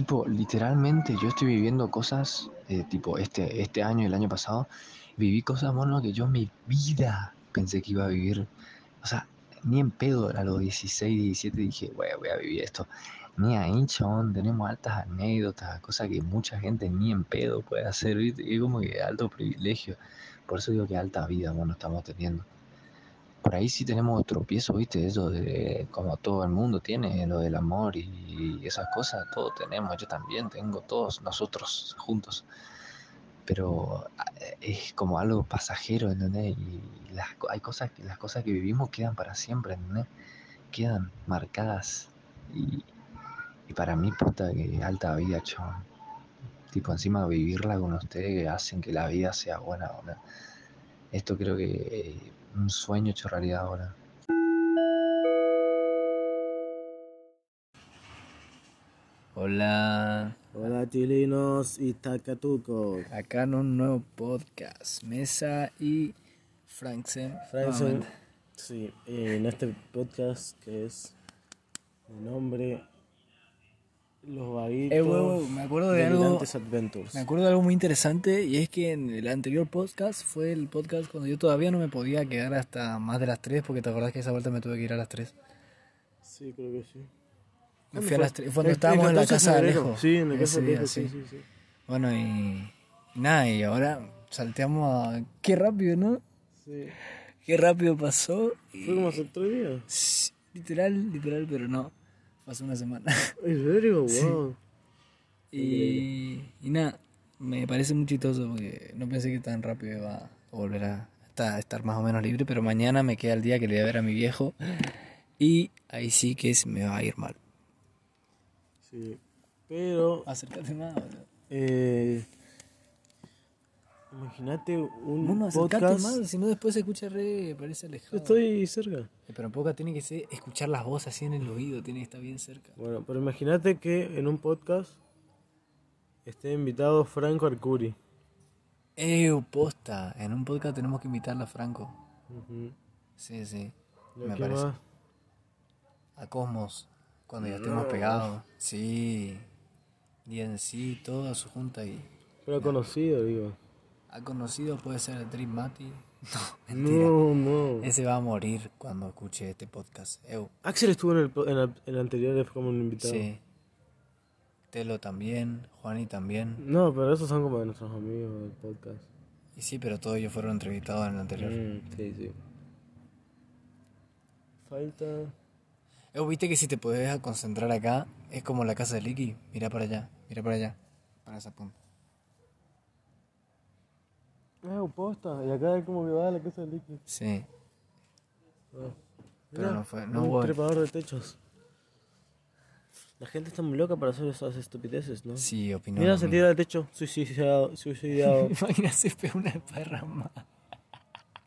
tipo, 0.00 0.26
literalmente 0.26 1.14
yo 1.20 1.28
estoy 1.28 1.48
viviendo 1.48 1.90
cosas, 1.90 2.48
eh, 2.68 2.84
tipo, 2.88 3.18
este, 3.18 3.60
este 3.60 3.82
año 3.82 4.04
y 4.04 4.06
el 4.06 4.14
año 4.14 4.30
pasado, 4.30 4.66
viví 5.18 5.42
cosas, 5.42 5.74
mono, 5.74 6.00
que 6.00 6.10
yo 6.10 6.24
en 6.24 6.32
mi 6.32 6.50
vida 6.66 7.34
pensé 7.52 7.82
que 7.82 7.90
iba 7.92 8.06
a 8.06 8.08
vivir. 8.08 8.48
O 9.02 9.06
sea, 9.06 9.28
ni 9.62 9.78
en 9.78 9.90
pedo 9.90 10.30
a 10.34 10.42
los 10.42 10.58
16, 10.58 11.20
17 11.22 11.60
dije, 11.60 11.88
"Güey, 11.88 12.12
voy 12.18 12.30
a 12.30 12.36
vivir 12.38 12.62
esto. 12.62 12.86
Ni 13.36 13.58
ahí, 13.58 13.84
chabón, 13.84 14.32
tenemos 14.32 14.70
altas 14.70 15.04
anécdotas, 15.06 15.80
cosas 15.80 16.08
que 16.08 16.22
mucha 16.22 16.58
gente 16.58 16.88
ni 16.88 17.12
en 17.12 17.24
pedo 17.24 17.60
puede 17.60 17.84
hacer, 17.84 18.16
¿viste? 18.16 18.42
Es 18.54 18.58
como 18.58 18.80
que 18.80 19.02
alto 19.02 19.28
privilegio. 19.28 19.98
Por 20.46 20.60
eso 20.60 20.72
digo 20.72 20.86
que 20.86 20.96
alta 20.96 21.26
vida, 21.26 21.52
bueno, 21.52 21.74
estamos 21.74 22.02
teniendo. 22.04 22.46
Por 23.42 23.54
ahí 23.54 23.68
sí 23.68 23.84
tenemos 23.84 24.24
tropiezo, 24.26 24.74
¿viste? 24.74 25.06
Eso 25.06 25.30
de 25.30 25.86
como 25.90 26.16
todo 26.18 26.44
el 26.44 26.50
mundo 26.50 26.80
tiene, 26.80 27.26
lo 27.26 27.38
del 27.40 27.56
amor 27.56 27.96
y 27.96 28.60
esas 28.66 28.88
cosas, 28.94 29.26
todos 29.32 29.54
tenemos, 29.54 29.96
yo 29.96 30.06
también 30.06 30.50
tengo, 30.50 30.82
todos 30.82 31.22
nosotros 31.22 31.96
juntos. 31.98 32.44
Pero 33.46 34.06
ah, 34.18 34.24
es 34.60 34.92
como 34.94 35.18
algo 35.18 35.42
pasajero, 35.42 36.10
¿entendés? 36.10 36.56
Y 36.56 36.80
las, 37.12 37.28
hay 37.50 37.60
cosas 37.60 37.90
que 37.92 38.04
las 38.04 38.18
cosas 38.18 38.44
que 38.44 38.52
vivimos 38.52 38.90
quedan 38.90 39.14
para 39.16 39.34
siempre, 39.34 39.74
¿entendés? 39.74 40.06
Quedan 40.70 41.10
marcadas. 41.26 42.08
Y, 42.54 42.84
y 43.68 43.72
para 43.74 43.96
mí, 43.96 44.12
puta, 44.12 44.52
que 44.52 44.82
alta 44.84 45.14
vida, 45.16 45.42
chabón. 45.42 45.84
Tipo, 46.70 46.92
encima 46.92 47.26
vivirla 47.26 47.78
con 47.78 47.94
ustedes 47.94 48.48
hacen 48.48 48.80
que 48.80 48.92
la 48.92 49.08
vida 49.08 49.32
sea 49.32 49.58
buena, 49.58 49.90
¿no? 50.04 50.14
Esto 51.10 51.36
creo 51.36 51.56
que 51.56 51.64
eh, 51.66 52.32
un 52.54 52.68
sueño 52.70 53.10
hecho 53.10 53.28
realidad 53.28 53.60
ahora. 53.60 53.94
Hola, 59.34 60.36
Hola 60.54 60.88
chilinos 60.88 61.78
y 61.78 61.94
tacatucos. 61.94 63.06
acá 63.12 63.44
en 63.44 63.54
un 63.54 63.76
nuevo 63.76 64.02
podcast, 64.16 65.02
Mesa 65.04 65.72
y 65.78 66.14
Franksen. 66.66 67.38
Franksen, 67.50 68.04
sí, 68.56 68.92
en 69.06 69.46
este 69.46 69.74
podcast 69.92 70.58
que 70.62 70.84
es 70.84 71.14
de 72.08 72.20
nombre 72.20 72.84
Los 74.22 74.54
Vaguitos 74.54 74.98
Eh, 74.98 75.02
huevo, 75.02 75.46
me 75.48 75.62
acuerdo 75.62 75.92
de 75.92 76.04
algo, 76.04 76.38
Adventures. 76.40 77.14
me 77.14 77.20
acuerdo 77.22 77.44
de 77.44 77.50
algo 77.50 77.62
muy 77.62 77.72
interesante 77.72 78.44
y 78.44 78.58
es 78.58 78.68
que 78.68 78.92
en 78.92 79.10
el 79.10 79.26
anterior 79.28 79.66
podcast 79.66 80.22
fue 80.24 80.52
el 80.52 80.68
podcast 80.68 81.10
cuando 81.10 81.26
yo 81.26 81.38
todavía 81.38 81.70
no 81.70 81.78
me 81.78 81.88
podía 81.88 82.24
quedar 82.26 82.52
hasta 82.54 82.98
más 82.98 83.18
de 83.18 83.26
las 83.26 83.40
3 83.40 83.62
porque 83.66 83.80
te 83.80 83.88
acordás 83.88 84.12
que 84.12 84.18
esa 84.18 84.30
vuelta 84.30 84.50
me 84.50 84.60
tuve 84.60 84.76
que 84.76 84.82
ir 84.82 84.92
a 84.92 84.96
las 84.98 85.08
3. 85.08 85.34
Sí, 86.22 86.52
creo 86.54 86.70
que 86.72 86.84
sí. 86.92 86.98
Me 86.98 87.06
¿Cuándo 87.92 88.08
fui 88.08 88.14
a 88.14 88.18
las 88.20 88.32
3, 88.34 88.50
cuando 88.52 88.68
El- 88.70 88.74
estábamos 88.74 89.08
en 89.08 89.14
la 89.16 89.22
14 89.22 89.34
casa 89.46 89.52
de. 89.54 89.58
Alejo. 89.70 89.96
Sí, 89.96 90.16
en 90.16 90.28
la 90.28 90.38
casa 90.38 90.60
de 90.60 90.66
Alejo, 90.66 90.86
sí. 90.86 91.08
sí, 91.08 91.22
sí. 91.30 91.36
Bueno, 91.88 92.12
y, 92.14 92.70
nada, 93.14 93.48
y 93.48 93.62
ahora 93.62 94.00
salteamos 94.30 95.14
a... 95.14 95.24
Qué 95.42 95.56
rápido, 95.56 95.96
¿no? 95.96 96.20
Sí. 96.64 96.84
Qué 97.46 97.56
rápido 97.56 97.96
pasó. 97.96 98.52
Fue 98.70 98.94
como 98.94 99.08
hace 99.08 99.24
tres 99.24 99.50
días. 99.50 99.82
Sí, 99.86 100.32
Literal, 100.52 101.10
literal, 101.10 101.46
pero 101.50 101.66
no. 101.68 101.90
Pasó 102.50 102.64
una 102.64 102.74
semana. 102.74 103.14
¿En 103.46 103.64
serio? 103.64 104.06
Wow. 104.06 104.56
y, 105.52 106.40
y 106.60 106.70
nada, 106.70 106.98
me 107.38 107.64
parece 107.64 107.94
muy 107.94 108.06
chistoso 108.06 108.48
porque 108.48 108.92
no 108.96 109.08
pensé 109.08 109.30
que 109.30 109.38
tan 109.38 109.62
rápido 109.62 109.98
iba 109.98 110.16
a 110.16 110.30
volver 110.50 110.82
a 110.82 111.08
estar, 111.28 111.60
estar 111.60 111.84
más 111.84 111.98
o 111.98 112.02
menos 112.02 112.24
libre, 112.24 112.44
pero 112.44 112.60
mañana 112.60 113.04
me 113.04 113.16
queda 113.16 113.34
el 113.34 113.42
día 113.42 113.60
que 113.60 113.68
le 113.68 113.74
voy 113.74 113.82
a 113.82 113.84
ver 113.84 113.98
a 113.98 114.02
mi 114.02 114.14
viejo 114.14 114.52
y 115.38 115.70
ahí 115.86 116.10
sí 116.10 116.34
que 116.34 116.52
se 116.54 116.68
me 116.68 116.84
va 116.84 116.96
a 116.96 117.04
ir 117.04 117.16
mal. 117.16 117.36
Sí. 118.90 119.16
Pero, 119.68 120.24
Acércate 120.26 120.74
más, 120.74 120.96
eh, 121.50 122.24
imagínate 124.12 124.76
un 124.76 125.26
No, 125.26 125.34
no, 125.34 125.48
podcast. 125.50 126.02
más, 126.02 126.28
si 126.28 126.38
no 126.38 126.46
después 126.48 126.74
se 126.74 126.80
escucha 126.80 127.08
re, 127.08 127.54
parece 127.58 127.86
alejado. 127.86 128.16
Estoy 128.16 128.66
cerca. 128.66 129.08
Pero 129.26 129.44
en 129.46 129.52
poca 129.52 129.74
tiene 129.74 129.92
que 129.94 130.00
ser 130.02 130.24
escuchar 130.30 130.68
las 130.68 130.84
voces 130.84 131.08
así 131.14 131.24
en 131.24 131.34
el 131.34 131.48
oído, 131.48 131.82
tiene 131.82 132.00
que 132.00 132.04
estar 132.04 132.20
bien 132.20 132.38
cerca. 132.38 132.70
Bueno, 132.76 133.04
pero 133.06 133.20
imagínate 133.20 133.78
que 133.78 134.18
en 134.18 134.26
un 134.26 134.38
podcast 134.38 134.92
esté 136.24 136.52
invitado 136.52 137.04
Franco 137.04 137.46
Arcuri. 137.46 137.94
Eh, 138.96 139.30
posta, 139.50 140.14
en 140.18 140.32
un 140.32 140.44
podcast 140.44 140.74
tenemos 140.74 141.00
que 141.00 141.06
invitarla 141.08 141.44
a 141.44 141.46
Franco. 141.46 141.90
Sí, 143.16 143.46
sí, 143.46 143.72
¿Y 144.16 144.24
a 144.24 144.26
me 144.26 144.36
parece. 144.36 144.64
más? 144.64 144.74
A 146.16 146.26
Cosmos, 146.26 146.88
cuando 147.26 147.48
ya 147.48 147.56
estemos 147.56 147.86
pegados. 147.86 148.42
Sí. 148.58 149.38
Y 150.26 150.40
en 150.40 150.58
sí, 150.58 151.00
toda 151.04 151.34
su 151.34 151.48
junta 151.48 151.84
y 151.84 152.00
Pero 152.44 152.60
conocido, 152.60 153.24
digo. 153.24 153.52
Ha 154.10 154.20
conocido, 154.22 154.76
puede 154.76 154.98
ser 154.98 155.18
el 155.18 155.30
Dream 155.30 155.50
Mati. 155.50 155.92
No, 156.68 156.74
mentira. 156.74 157.04
No, 157.06 157.34
no. 157.34 157.82
Ese 157.82 158.04
va 158.04 158.16
a 158.16 158.20
morir 158.20 158.70
cuando 158.76 159.08
escuche 159.08 159.48
este 159.50 159.66
podcast. 159.66 160.22
Eu, 160.28 160.50
Axel 160.62 160.90
estuvo 160.90 161.12
en 161.12 161.18
el, 161.18 161.32
en 161.48 161.56
el, 161.56 161.74
en 161.86 161.94
el 161.94 161.98
anterior 161.98 162.46
como 162.52 162.68
un 162.68 162.78
invitado. 162.80 163.14
sí. 163.14 163.38
Telo 164.70 165.00
también, 165.00 165.66
Juani 165.82 166.06
también. 166.06 166.56
No, 166.58 166.92
pero 166.94 167.12
esos 167.12 167.28
son 167.28 167.42
como 167.42 167.58
de 167.58 167.64
nuestros 167.66 167.90
amigos 167.90 168.38
del 168.40 168.50
podcast. 168.52 168.98
Y 169.56 169.62
sí, 169.62 169.78
pero 169.78 169.98
todos 169.98 170.16
ellos 170.18 170.32
fueron 170.32 170.52
entrevistados 170.52 171.08
en 171.08 171.14
el 171.14 171.20
anterior. 171.20 171.50
Mm, 171.50 171.80
sí, 171.96 172.14
sí. 172.16 172.30
Falta. 174.68 175.06
Eu, 176.12 176.26
viste 176.26 176.48
que 176.48 176.56
si 176.56 176.68
te 176.68 176.76
podés 176.78 177.18
concentrar 177.20 177.70
acá, 177.72 178.06
es 178.30 178.42
como 178.42 178.64
la 178.64 178.74
casa 178.74 178.94
de 178.96 179.02
Licky. 179.02 179.36
Mira 179.52 179.70
para 179.70 179.84
allá, 179.84 180.08
mira 180.28 180.42
para 180.42 180.54
allá. 180.56 180.76
Para 181.24 181.38
esa 181.38 181.50
punta. 181.50 181.79
Ah, 184.64 184.84
posta. 184.94 185.44
Y 185.46 185.50
acá 185.50 185.76
es 185.78 185.84
como 185.84 186.04
que 186.04 186.10
va 186.12 186.28
a 186.28 186.30
la 186.30 186.40
casa 186.40 186.60
de 186.62 186.66
Licky. 186.68 186.98
Sí. 187.04 187.44
Ah. 188.74 188.88
Pero 189.52 189.62
Mirá, 189.62 189.70
no 189.72 189.84
fue, 189.84 190.06
no 190.06 190.22
un 190.22 190.28
hubo. 190.30 190.40
trepador 190.42 190.78
de 190.80 190.86
techos. 190.88 191.38
La 193.18 193.26
gente 193.26 193.50
está 193.50 193.62
muy 193.62 193.76
loca 193.76 193.96
para 193.96 194.12
hacer 194.12 194.26
esas 194.28 194.56
estupideces, 194.56 195.26
¿no? 195.26 195.36
Sí, 195.36 195.74
opinó. 195.74 196.00
Mira, 196.00 196.12
lo 196.12 196.18
se 196.18 196.24
mismo. 196.26 196.36
tira 196.36 196.46
del 196.48 196.56
techo. 196.56 196.86
Suicidado. 196.92 197.76
Suicidado. 197.76 198.48
Imagina 198.60 198.92
se 198.92 199.10
pega 199.10 199.34
una 199.38 199.50
desparrama. 199.52 200.30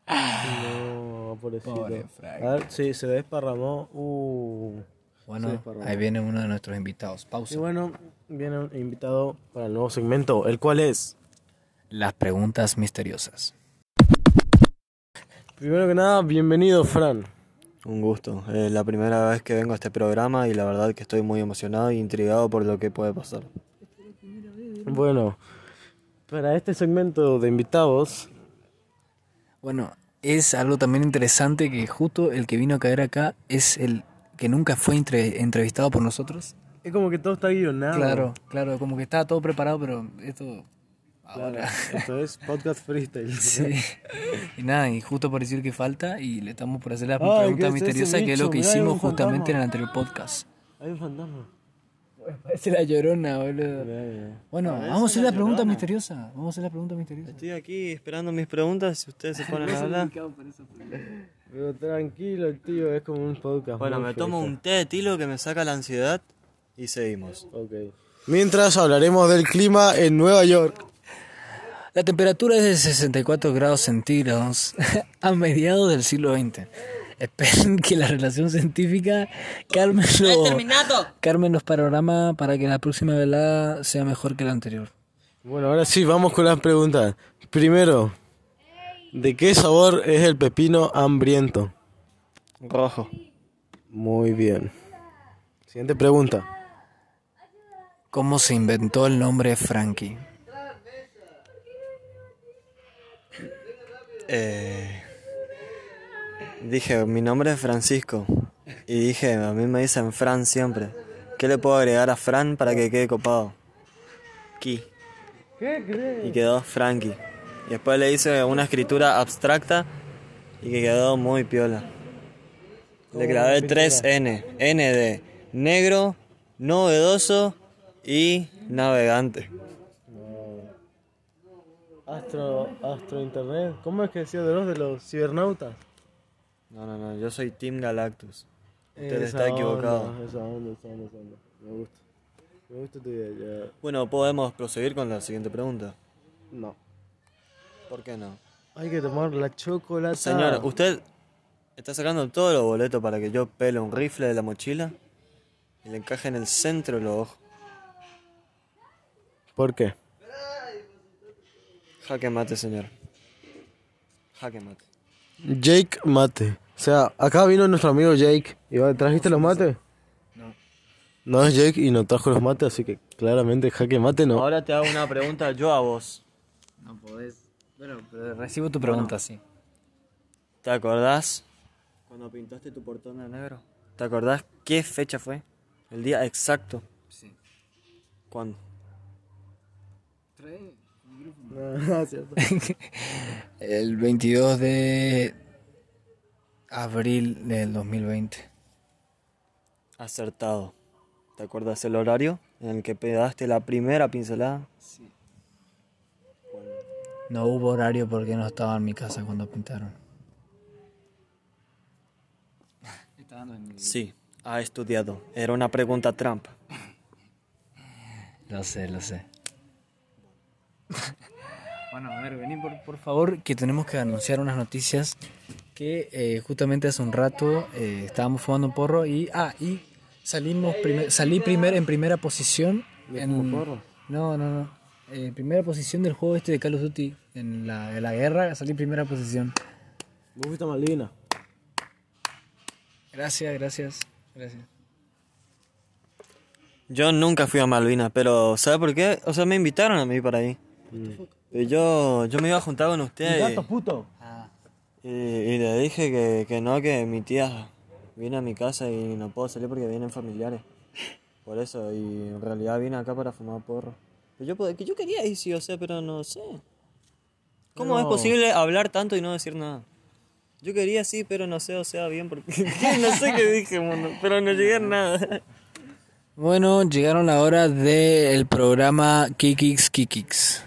no, 0.08 1.38
pobrecito. 1.42 1.76
Pobre 1.76 2.06
Frank. 2.08 2.44
A 2.44 2.52
ver, 2.56 2.66
sí, 2.72 2.94
se 2.94 3.08
desparramó. 3.08 3.90
Uh. 3.94 4.82
Se 5.20 5.26
Bueno, 5.26 5.50
desparramó. 5.50 5.86
ahí 5.86 5.98
viene 5.98 6.20
uno 6.20 6.42
de 6.42 6.48
nuestros 6.48 6.76
invitados. 6.78 7.26
Pausa. 7.26 7.54
Y 7.54 7.58
bueno, 7.58 7.92
viene 8.28 8.60
un 8.60 8.76
invitado 8.76 9.36
para 9.54 9.68
el 9.68 9.74
nuevo 9.74 9.90
segmento, 9.90 10.48
el 10.48 10.60
cual 10.60 10.80
es, 10.80 11.18
Las 11.94 12.14
preguntas 12.14 12.76
misteriosas. 12.80 13.54
primero 15.58 15.88
que 15.88 15.94
nada, 15.94 16.24
bienvenido 16.24 16.84
Fran. 16.86 17.24
Un 17.86 18.02
gusto. 18.02 18.44
Es 18.52 18.72
la 18.72 18.84
primera 18.84 19.30
vez 19.30 19.44
que 19.44 19.54
vengo 19.54 19.74
a 19.74 19.76
este 19.76 19.92
programa 19.92 20.48
y 20.48 20.56
la 20.56 20.66
verdad 20.66 20.96
que 20.96 21.04
estoy 21.04 21.22
muy 21.22 21.40
emocionado 21.40 21.90
e 21.90 21.96
intrigado 21.96 22.50
por 22.50 22.66
lo 22.66 22.80
que 22.80 22.90
puede 22.90 23.14
pasar. 23.14 23.44
Bueno, 24.86 25.38
para 26.32 26.56
este 26.56 26.74
segmento 26.74 27.38
de 27.38 27.48
invitados, 27.48 28.28
Bueno, 29.62 29.92
es 30.24 30.56
algo 30.56 30.80
también 30.80 31.04
interesante 31.04 31.70
que 31.70 31.86
justo 31.86 32.32
el 32.32 32.48
que 32.48 32.58
vino 32.58 32.74
a 32.74 32.80
caer 32.80 33.02
acá 33.02 33.36
es 33.50 33.78
el 33.78 34.04
que 34.36 34.50
nunca 34.50 34.76
fue 34.76 34.96
entre- 34.96 35.42
entrevistado 35.42 35.92
por 35.92 36.02
nosotros. 36.02 36.56
es 36.84 36.92
como 36.92 37.12
que 37.12 37.20
todo 37.20 37.36
está 37.36 37.50
guionado. 37.50 37.98
Claro, 37.98 38.34
claro, 38.50 38.80
como 38.80 38.98
que 38.98 39.04
estaba 39.04 39.26
todo 39.28 39.42
preparado, 39.42 39.80
pero 39.80 40.08
esto 40.24 40.66
Claro, 41.24 41.44
ahora. 41.46 41.70
esto 41.94 42.20
es 42.20 42.38
podcast 42.38 42.86
freestyle. 42.86 43.34
Sí. 43.40 43.74
Y 44.58 44.64
nada, 44.64 44.90
y 44.90 45.00
justo 45.02 45.32
por 45.32 45.40
decir 45.42 45.62
que 45.64 45.72
falta, 45.72 46.20
y 46.20 46.42
le 46.42 46.52
estamos 46.52 46.82
por 46.82 46.94
hacer 46.94 47.08
la 47.08 47.16
Ay, 47.16 47.20
¿qué 47.22 47.38
pregunta 47.40 47.68
es 47.68 47.74
misteriosa, 47.74 48.18
que 48.20 48.34
es 48.34 48.40
lo 48.40 48.50
que 48.50 48.58
Mirá, 48.60 48.70
hicimos 48.70 49.00
justamente 49.00 49.52
en 49.52 49.58
el 49.58 49.64
anterior 49.64 49.90
podcast. 49.94 50.48
Hay 50.80 50.90
un 50.92 51.00
fantasma. 51.00 51.48
Parece 52.44 52.72
la 52.72 52.84
llorona, 52.84 53.38
boludo. 53.38 53.86
Bueno, 54.52 54.72
vamos 54.74 55.02
a 55.04 55.06
hacer 55.06 55.24
la 55.24 55.32
la 55.32 55.36
pregunta 55.36 55.58
Llorona. 55.58 55.72
misteriosa. 55.72 56.32
Vamos 56.36 56.46
a 56.48 56.50
hacer 56.52 56.64
la 56.64 56.70
pregunta 56.70 56.96
misteriosa. 56.96 57.32
Estoy 57.32 57.52
aquí 57.52 57.92
esperando 57.92 58.32
mis 58.32 58.48
preguntas 58.48 59.00
si 59.00 59.10
ustedes 59.10 59.38
se 59.38 59.46
ponen 59.50 59.70
a 59.70 59.80
hablar. 59.80 60.10
Pero 61.52 61.74
tranquilo, 61.76 62.54
tío, 62.66 62.94
es 62.94 63.02
como 63.04 63.24
un 63.26 63.36
podcast. 63.36 63.78
Bueno, 63.80 64.00
me 64.00 64.14
tomo 64.14 64.40
un 64.40 64.58
té 64.58 64.70
de 64.72 64.86
tilo 64.86 65.18
que 65.18 65.28
me 65.28 65.38
saca 65.38 65.64
la 65.66 65.74
ansiedad 65.74 66.22
y 66.78 66.88
seguimos. 66.88 67.48
Ok. 67.52 67.72
Mientras 68.28 68.78
hablaremos 68.78 69.30
del 69.30 69.44
clima 69.44 69.96
en 69.98 70.18
Nueva 70.18 70.46
York. 70.46 70.86
La 71.94 72.04
temperatura 72.04 72.56
es 72.58 72.64
de 72.64 72.76
64 72.76 73.54
grados 73.54 73.82
centígrados 73.82 74.74
a 75.22 75.32
mediados 75.34 75.92
del 75.92 76.04
siglo 76.04 76.36
XX. 76.36 76.68
Esperen 77.20 77.78
que 77.84 77.96
la 77.96 78.08
relación 78.08 78.50
científica 78.50 79.30
calme 79.72 80.02
los, 80.02 81.08
calme 81.20 81.50
los 81.50 81.62
panoramas 81.62 82.36
para 82.36 82.58
que 82.58 82.68
la 82.68 82.80
próxima 82.80 83.14
velada 83.14 83.84
sea 83.84 84.06
mejor 84.06 84.36
que 84.36 84.44
la 84.44 84.52
anterior. 84.52 84.90
Bueno, 85.44 85.68
ahora 85.68 85.86
sí, 85.86 86.04
vamos 86.04 86.34
con 86.34 86.46
las 86.46 86.60
preguntas. 86.60 87.16
Primero, 87.52 88.12
¿de 89.12 89.36
qué 89.36 89.54
sabor 89.54 90.02
es 90.08 90.24
el 90.24 90.36
pepino 90.36 90.92
hambriento? 90.96 91.72
Rojo. 92.60 93.08
Muy 93.90 94.32
bien. 94.32 94.72
Siguiente 95.68 95.96
pregunta. 95.96 96.44
¿Cómo 98.10 98.40
se 98.40 98.56
inventó 98.56 99.06
el 99.06 99.20
nombre 99.20 99.56
Frankie? 99.56 100.18
Eh, 104.36 105.04
dije, 106.64 107.06
mi 107.06 107.22
nombre 107.22 107.52
es 107.52 107.60
Francisco. 107.60 108.26
Y 108.88 109.00
dije, 109.00 109.34
a 109.34 109.54
mí 109.54 109.68
me 109.68 109.82
dicen 109.82 110.12
Fran 110.12 110.48
siempre. 110.48 110.90
¿Qué 111.38 111.48
le 111.48 111.60
puedo 111.60 111.76
agregar 111.78 112.10
a 112.10 112.16
Fran 112.16 112.58
para 112.58 112.74
que 112.74 112.90
quede 112.90 113.08
copado? 113.08 113.54
Ki. 114.60 114.84
Y 116.24 116.32
quedó 116.32 116.62
Frankie. 116.62 117.14
Y 117.68 117.72
después 117.72 118.00
le 118.00 118.12
hice 118.12 118.44
una 118.44 118.64
escritura 118.64 119.20
abstracta 119.20 119.86
y 120.64 120.72
que 120.72 120.82
quedó 120.82 121.16
muy 121.16 121.44
piola. 121.44 121.84
Le 123.14 123.28
clavé 123.28 123.62
3 123.62 124.02
N. 124.04 124.46
N 124.58 124.94
de 124.94 125.22
negro, 125.52 126.16
novedoso 126.58 127.54
y 128.04 128.48
navegante. 128.68 129.52
Astro, 132.14 132.70
Astro 132.84 133.22
Internet. 133.22 133.76
¿Cómo 133.84 134.04
es 134.04 134.12
que 134.12 134.20
decía 134.20 134.42
de 134.42 134.54
los 134.54 134.68
de 134.68 134.76
los 134.76 135.04
cibernautas? 135.04 135.74
No, 136.70 136.86
no, 136.86 136.98
no, 136.98 137.18
yo 137.18 137.30
soy 137.32 137.52
Team 137.52 137.80
Galactus. 137.80 138.46
Usted 138.96 139.22
Esa 139.22 139.26
está 139.26 139.48
equivocado. 139.50 140.04
onda, 140.04 140.26
esa 140.26 140.38
onda, 140.40 140.72
esa 140.72 140.88
onda, 140.88 141.06
esa 141.06 141.18
onda. 141.18 141.38
Me 141.62 141.72
gusta. 141.72 141.96
Me 142.70 142.78
gusta 142.78 143.00
tu 143.00 143.10
idea. 143.10 143.66
Ya. 143.66 143.72
Bueno, 143.82 144.10
podemos 144.10 144.54
proseguir 144.54 144.96
con 144.96 145.10
la 145.10 145.22
siguiente 145.22 145.50
pregunta. 145.50 145.96
No. 146.52 146.76
¿Por 147.90 148.04
qué 148.04 148.18
no? 148.18 148.38
Hay 148.76 148.90
que 148.90 149.02
tomar 149.02 149.34
la 149.34 149.56
chocolate. 149.56 150.16
Señor, 150.16 150.60
¿usted 150.64 151.00
está 151.76 151.94
sacando 151.94 152.28
todos 152.30 152.54
los 152.54 152.64
boletos 152.64 153.02
para 153.02 153.20
que 153.20 153.32
yo 153.32 153.48
pele 153.48 153.80
un 153.80 153.92
rifle 153.92 154.28
de 154.28 154.34
la 154.34 154.42
mochila 154.42 154.92
y 155.84 155.90
le 155.90 155.98
encaje 155.98 156.28
en 156.28 156.36
el 156.36 156.48
centro 156.48 156.98
de 156.98 157.04
los 157.04 157.14
ojos? 157.16 157.38
¿Por 159.56 159.76
qué? 159.76 159.94
Jaque 162.08 162.30
mate, 162.30 162.56
señor. 162.56 162.86
Jaque 164.40 164.60
mate. 164.60 164.86
Jake 165.44 166.00
Mate. 166.06 166.58
O 166.76 166.80
sea, 166.80 167.14
acá 167.18 167.46
vino 167.46 167.68
nuestro 167.68 167.90
amigo 167.92 168.14
Jake. 168.14 168.58
¿Y 168.70 168.80
trajiste 168.96 169.30
los 169.30 169.40
mates? 169.40 169.76
No. 170.36 170.54
No 171.26 171.44
es 171.44 171.56
Jake 171.56 171.82
y 171.82 171.92
no 171.92 172.06
trajo 172.06 172.30
los 172.30 172.42
mates, 172.42 172.68
así 172.68 172.84
que 172.84 173.00
claramente 173.18 173.70
jaque 173.70 174.00
mate 174.00 174.26
no. 174.26 174.40
Ahora 174.40 174.64
te 174.64 174.74
hago 174.74 174.86
una 174.90 175.08
pregunta 175.08 175.52
yo 175.52 175.72
a 175.72 175.80
vos. 175.80 176.24
No 176.84 176.98
podés. 176.98 177.50
Bueno, 177.78 178.00
pero 178.12 178.34
recibo 178.36 178.70
tu 178.70 178.80
pregunta, 178.80 179.20
sí. 179.20 179.40
¿Te 180.62 180.72
acordás 180.72 181.44
cuando 182.08 182.30
pintaste 182.30 182.72
tu 182.72 182.82
portón 182.82 183.18
de 183.20 183.28
negro? 183.28 183.62
¿Te 183.98 184.04
acordás 184.04 184.46
qué 184.64 184.82
fecha 184.82 185.20
fue? 185.20 185.44
El 185.92 186.04
día 186.04 186.26
exacto. 186.26 186.82
Sí. 187.10 187.32
¿Cuándo? 188.30 188.58
Ah, 191.56 192.06
cierto. 192.10 192.36
El 193.60 193.98
22 193.98 194.60
de 194.60 195.36
abril 196.70 197.48
del 197.48 197.74
2020. 197.74 198.38
Acertado. 199.98 200.74
¿Te 201.38 201.44
acuerdas 201.44 201.84
el 201.86 201.96
horario 201.96 202.40
en 202.60 202.70
el 202.70 202.84
que 202.84 202.96
pegaste 202.96 203.48
la 203.48 203.60
primera 203.62 204.10
pincelada? 204.10 204.68
No 207.30 207.46
hubo 207.46 207.70
horario 207.70 208.08
porque 208.08 208.36
no 208.36 208.46
estaba 208.46 208.76
en 208.78 208.86
mi 208.86 208.94
casa 208.94 209.24
cuando 209.24 209.50
pintaron. 209.50 209.92
Sí, 213.78 214.14
ha 214.44 214.62
estudiado. 214.62 215.24
Era 215.34 215.54
una 215.54 215.70
pregunta 215.70 216.14
trampa. 216.14 216.52
Lo 218.50 218.64
sé, 218.64 218.88
lo 218.88 219.02
sé. 219.02 219.26
Bueno, 221.94 222.12
a 222.12 222.22
ver, 222.22 222.38
vení 222.38 222.58
por, 222.58 222.72
por 222.82 222.98
favor, 222.98 223.44
que 223.44 223.54
tenemos 223.54 223.86
que 223.86 224.00
anunciar 224.00 224.40
unas 224.40 224.58
noticias 224.58 225.16
que 225.76 226.10
eh, 226.12 226.42
justamente 226.44 226.88
hace 226.88 227.04
un 227.04 227.12
rato 227.14 227.68
eh, 227.76 228.06
estábamos 228.08 228.42
fumando 228.42 228.66
un 228.66 228.74
porro 228.74 229.06
y 229.06 229.30
ah 229.32 229.54
y 229.60 229.80
salimos 230.24 230.74
primer, 230.78 231.12
salí 231.12 231.40
primer 231.40 231.76
en 231.76 231.86
primera 231.86 232.18
posición 232.18 232.84
en 233.14 233.52
porro? 233.52 233.80
no 234.10 234.36
no 234.40 234.50
no 234.50 234.72
eh, 235.12 235.32
primera 235.36 235.62
posición 235.62 236.02
del 236.02 236.14
juego 236.14 236.36
este 236.36 236.52
de 236.52 236.60
Call 236.60 236.74
of 236.74 236.82
Duty 236.82 237.16
en 237.36 237.68
la, 237.68 237.96
en 237.96 238.02
la 238.02 238.14
guerra 238.14 238.56
salí 238.56 238.72
en 238.72 238.78
primera 238.78 239.06
posición 239.06 239.54
Vos 240.34 240.48
fuiste 240.48 240.64
a 240.64 240.68
Malvina. 240.68 241.12
gracias 243.12 243.54
gracias 243.54 244.00
gracias 244.34 244.64
Yo 246.90 247.12
nunca 247.12 247.46
fui 247.46 247.60
a 247.60 247.68
Malvinas, 247.68 248.10
pero 248.12 248.58
¿sabe 248.58 248.80
por 248.80 248.96
qué? 248.96 249.20
O 249.26 249.34
sea, 249.34 249.46
me 249.46 249.56
invitaron 249.56 249.98
a 250.00 250.06
mí 250.06 250.22
para 250.22 250.40
ahí. 250.40 250.58
Y 251.54 251.68
yo, 251.68 252.26
yo 252.26 252.40
me 252.40 252.48
iba 252.48 252.58
a 252.58 252.62
juntar 252.62 252.90
con 252.90 253.00
ustedes 253.02 253.60
puto. 253.62 254.08
ah 254.20 254.48
y, 255.04 255.10
y 255.10 255.58
le 255.60 255.78
dije 255.80 256.12
que, 256.12 256.46
que 256.48 256.62
no, 256.62 256.82
que 256.82 257.06
mi 257.06 257.22
tía 257.22 257.68
viene 258.16 258.38
a 258.38 258.42
mi 258.42 258.56
casa 258.56 258.90
y 258.90 259.16
no 259.16 259.30
puedo 259.30 259.48
salir 259.48 259.70
porque 259.70 259.86
vienen 259.86 260.10
familiares. 260.10 260.62
Por 261.46 261.60
eso, 261.60 261.92
y 261.92 261.98
en 261.98 262.42
realidad 262.42 262.80
vine 262.80 262.96
acá 262.96 263.14
para 263.14 263.32
fumar 263.32 263.62
porro. 263.62 263.94
Pero 264.38 264.56
yo, 264.56 264.76
que 264.76 264.86
yo 264.86 264.96
quería 264.96 265.26
ir, 265.26 265.36
sí, 265.36 265.54
o 265.54 265.62
sea, 265.62 265.78
pero 265.78 266.02
no 266.02 266.24
sé. 266.24 266.42
¿Cómo 267.76 268.00
es 268.00 268.06
posible 268.06 268.52
hablar 268.52 268.90
tanto 268.90 269.16
y 269.16 269.22
no 269.22 269.34
decir 269.34 269.56
nada? 269.56 269.84
Yo 270.62 270.74
quería 270.74 271.04
sí, 271.04 271.24
pero 271.24 271.46
no 271.46 271.60
sé, 271.60 271.76
o 271.76 271.84
sea, 271.84 272.08
bien, 272.08 272.30
porque 272.30 272.46
no 273.00 273.12
sé 273.12 273.34
qué 273.36 273.52
dije, 273.52 273.80
mono, 273.80 274.10
pero 274.22 274.42
no 274.42 274.54
llegué 274.54 274.76
a 274.76 274.80
nada. 274.80 275.42
Bueno, 276.36 276.82
llegaron 276.84 277.28
la 277.28 277.42
hora 277.42 277.68
del 277.68 278.48
programa 278.48 279.28
Kikix 279.38 279.90
Kikix. 279.90 280.64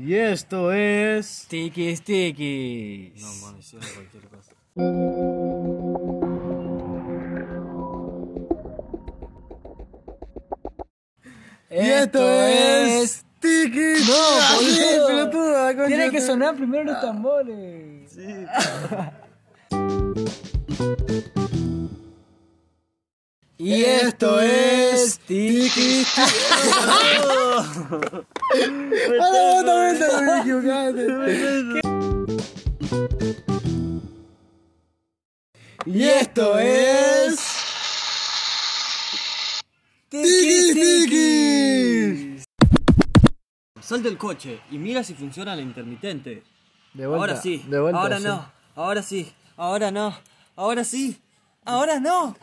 Y 0.00 0.14
esto 0.14 0.72
es. 0.72 1.46
Tikis 1.48 2.02
Tikis. 2.02 3.20
No, 3.20 3.46
mano, 3.46 3.58
hicieron 3.58 3.88
cualquier 3.94 4.28
cosa. 4.28 4.54
Y 11.70 11.90
esto 11.90 12.20
es. 12.22 13.24
Tiki. 13.40 13.94
No, 14.06 14.16
boludo. 14.56 15.06
pelotuda, 15.06 15.74
coño. 15.74 15.86
Tiene 15.86 16.10
que 16.10 16.20
sonar 16.20 16.54
primero 16.54 16.84
los 16.84 17.00
tambores. 17.00 18.16
Y 23.60 23.82
esto 23.82 24.40
es 24.40 25.18
Tiki. 25.26 26.06
Y 35.86 36.02
esto 36.04 36.58
es. 36.60 37.36
Tiki 40.08 40.74
Tiki. 40.74 42.42
Sal 43.80 44.04
del 44.04 44.16
coche 44.16 44.60
y 44.70 44.78
mira 44.78 45.02
si 45.02 45.14
funciona 45.14 45.56
la 45.56 45.62
intermitente. 45.62 46.44
De 46.94 47.06
vuelta, 47.08 47.20
ahora 47.20 47.36
sí, 47.42 47.64
de 47.68 47.80
vuelta, 47.80 48.00
ahora 48.00 48.18
sí. 48.18 48.24
no, 48.24 48.52
ahora 48.76 49.02
sí, 49.02 49.32
ahora 49.56 49.90
no, 49.90 50.16
ahora 50.54 50.84
sí, 50.84 51.20
ahora 51.68 52.00
no. 52.00 52.34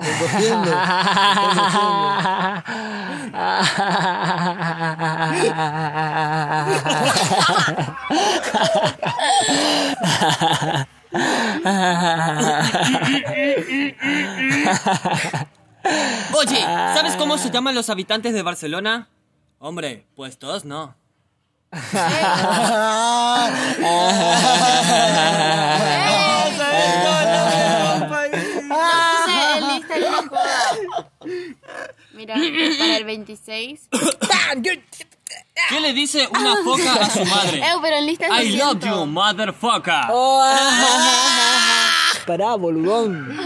Oye, 16.34 16.62
¿sabes 16.62 17.16
cómo 17.18 17.38
se 17.38 17.50
llaman 17.50 17.76
los 17.76 17.90
habitantes 17.90 18.34
de 18.34 18.42
Barcelona? 18.44 19.08
Hombre, 19.60 20.06
pues 20.16 20.38
todos 20.38 20.66
no. 20.66 20.96
Puse 21.72 21.82
Mira, 32.34 32.78
para 32.80 32.98
el 32.98 33.04
26. 33.06 33.90
¿Qué 35.70 35.80
le 35.80 35.94
dice 35.94 36.28
una 36.32 36.58
foca 36.64 36.94
a 36.94 37.10
su 37.10 37.26
madre? 37.26 37.60
Eh, 37.66 37.72
pero 37.82 37.98
en 37.98 38.06
lista 38.06 38.28
I 38.28 38.56
love 38.58 38.80
200. 38.80 38.90
you, 38.90 39.06
motherfucker. 39.06 40.08
Pará, 42.28 42.56
boludón. 42.56 43.38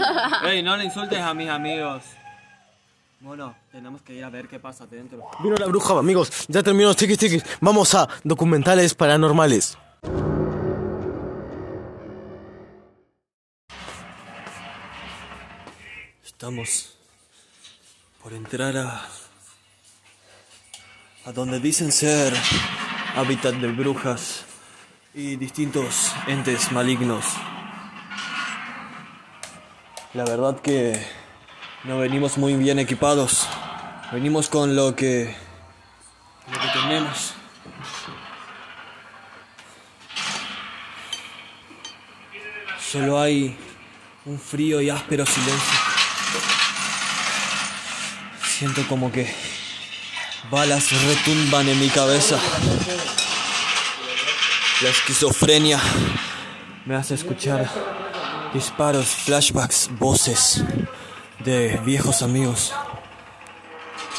Ey, 0.44 0.62
no 0.62 0.76
le 0.76 0.84
insultes 0.84 1.18
a 1.20 1.32
mis 1.34 1.48
amigos. 1.48 2.02
Bueno, 3.20 3.54
tenemos 3.70 4.02
que 4.02 4.14
ir 4.14 4.24
a 4.24 4.30
ver 4.30 4.48
qué 4.48 4.58
pasa 4.58 4.84
adentro. 4.84 5.22
Vino 5.40 5.56
la 5.56 5.66
bruja, 5.66 5.98
amigos. 5.98 6.30
Ya 6.48 6.62
terminó 6.62 6.88
los 6.88 6.96
Tiki. 6.96 7.40
Vamos 7.60 7.94
a 7.94 8.08
documentales 8.24 8.94
paranormales. 8.94 9.76
Estamos 16.24 16.96
por 18.22 18.34
entrar 18.34 18.76
a. 18.76 19.08
a 21.24 21.32
donde 21.32 21.58
dicen 21.58 21.90
ser 21.90 22.34
hábitat 23.16 23.54
de 23.54 23.68
brujas 23.72 24.44
y 25.14 25.36
distintos 25.36 26.12
entes 26.26 26.70
malignos. 26.72 27.24
La 30.12 30.24
verdad 30.24 30.60
que 30.60 31.00
no 31.84 31.98
venimos 31.98 32.36
muy 32.36 32.54
bien 32.54 32.78
equipados. 32.78 33.48
Venimos 34.12 34.48
con 34.48 34.76
lo 34.76 34.94
que. 34.94 35.34
lo 36.52 36.60
que 36.60 36.68
tenemos. 36.80 37.34
Solo 42.78 43.20
hay 43.20 43.56
un 44.26 44.38
frío 44.38 44.80
y 44.80 44.90
áspero 44.90 45.24
silencio. 45.24 45.79
Siento 48.60 48.86
como 48.88 49.10
que 49.10 49.26
balas 50.50 50.92
retumban 51.06 51.66
en 51.66 51.80
mi 51.80 51.88
cabeza. 51.88 52.38
La 54.82 54.90
esquizofrenia 54.90 55.80
me 56.84 56.94
hace 56.94 57.14
escuchar 57.14 57.70
disparos, 58.52 59.06
flashbacks, 59.06 59.88
voces 59.98 60.62
de 61.42 61.80
viejos 61.86 62.20
amigos 62.20 62.74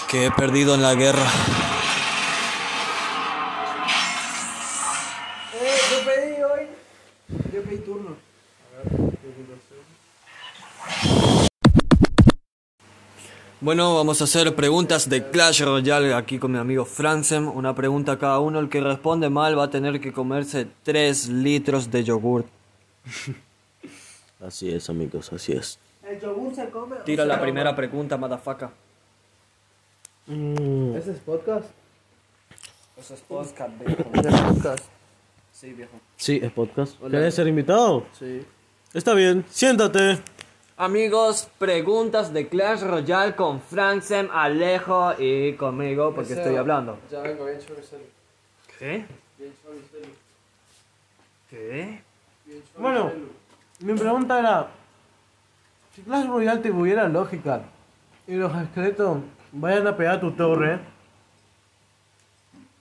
que 0.10 0.26
he 0.26 0.32
perdido 0.32 0.74
en 0.74 0.82
la 0.82 0.96
guerra. 0.96 1.28
Bueno, 13.62 13.94
vamos 13.96 14.20
a 14.22 14.24
hacer 14.24 14.56
preguntas 14.56 15.08
de 15.08 15.30
Clash 15.30 15.62
Royale 15.62 16.16
aquí 16.16 16.40
con 16.40 16.52
mi 16.52 16.58
amigo 16.58 16.84
Fransem. 16.84 17.48
Una 17.48 17.76
pregunta 17.76 18.14
a 18.14 18.18
cada 18.18 18.40
uno. 18.40 18.58
El 18.60 18.70
que 18.70 18.82
responde 18.82 19.30
mal 19.30 19.56
va 19.58 19.66
a 19.66 19.70
tener 19.70 20.02
que 20.02 20.12
comerse 20.12 20.66
3 20.82 21.30
litros 21.30 21.92
de 21.92 22.04
yogurt. 22.04 22.48
Así 24.44 24.72
es, 24.74 24.90
amigos, 24.90 25.32
así 25.32 25.52
es. 25.52 25.78
El 26.04 26.20
yogur 26.20 26.56
se 26.56 26.68
come. 26.72 26.96
o 26.96 27.04
Tira 27.04 27.24
la 27.26 27.40
primera 27.40 27.76
pregunta, 27.76 28.18
motherfucker. 28.18 28.70
¿Ese 30.26 31.12
es 31.12 31.20
podcast? 31.20 31.70
Eso 32.98 33.14
es 33.14 33.20
podcast, 33.22 33.70
viejo. 33.78 34.04
¿Es 34.16 34.42
podcast? 34.42 34.84
Sí, 35.54 35.74
viejo. 35.74 35.92
Sí, 36.18 36.40
es 36.42 36.52
podcast. 36.52 37.00
¿Querés 37.00 37.36
ser 37.36 37.48
invitado? 37.48 38.08
Sí. 38.18 38.42
Está 38.96 39.14
bien, 39.14 39.46
siéntate. 39.52 40.20
Amigos, 40.82 41.48
preguntas 41.60 42.34
de 42.34 42.48
Clash 42.48 42.82
Royale 42.82 43.36
con 43.36 43.62
Fransem, 43.62 44.30
Alejo 44.34 45.14
y 45.20 45.54
conmigo 45.54 46.12
porque 46.16 46.34
estoy 46.34 46.56
hablando. 46.56 46.98
Ya 47.12 47.22
vengo, 47.22 47.46
bien. 47.46 47.60
¿Qué? 48.80 49.06
Bien. 49.38 49.54
¿Qué? 51.52 52.02
Bueno, 52.80 53.12
mi 53.82 53.94
pregunta 53.94 54.40
era: 54.40 54.70
si 55.94 56.02
Clash 56.02 56.26
Royale 56.26 56.62
tuviera 56.62 57.08
lógica 57.08 57.62
y 58.26 58.34
los 58.34 58.52
esqueletos 58.60 59.20
vayan 59.52 59.86
a 59.86 59.96
pegar 59.96 60.20
tu 60.20 60.32
torre, 60.32 60.80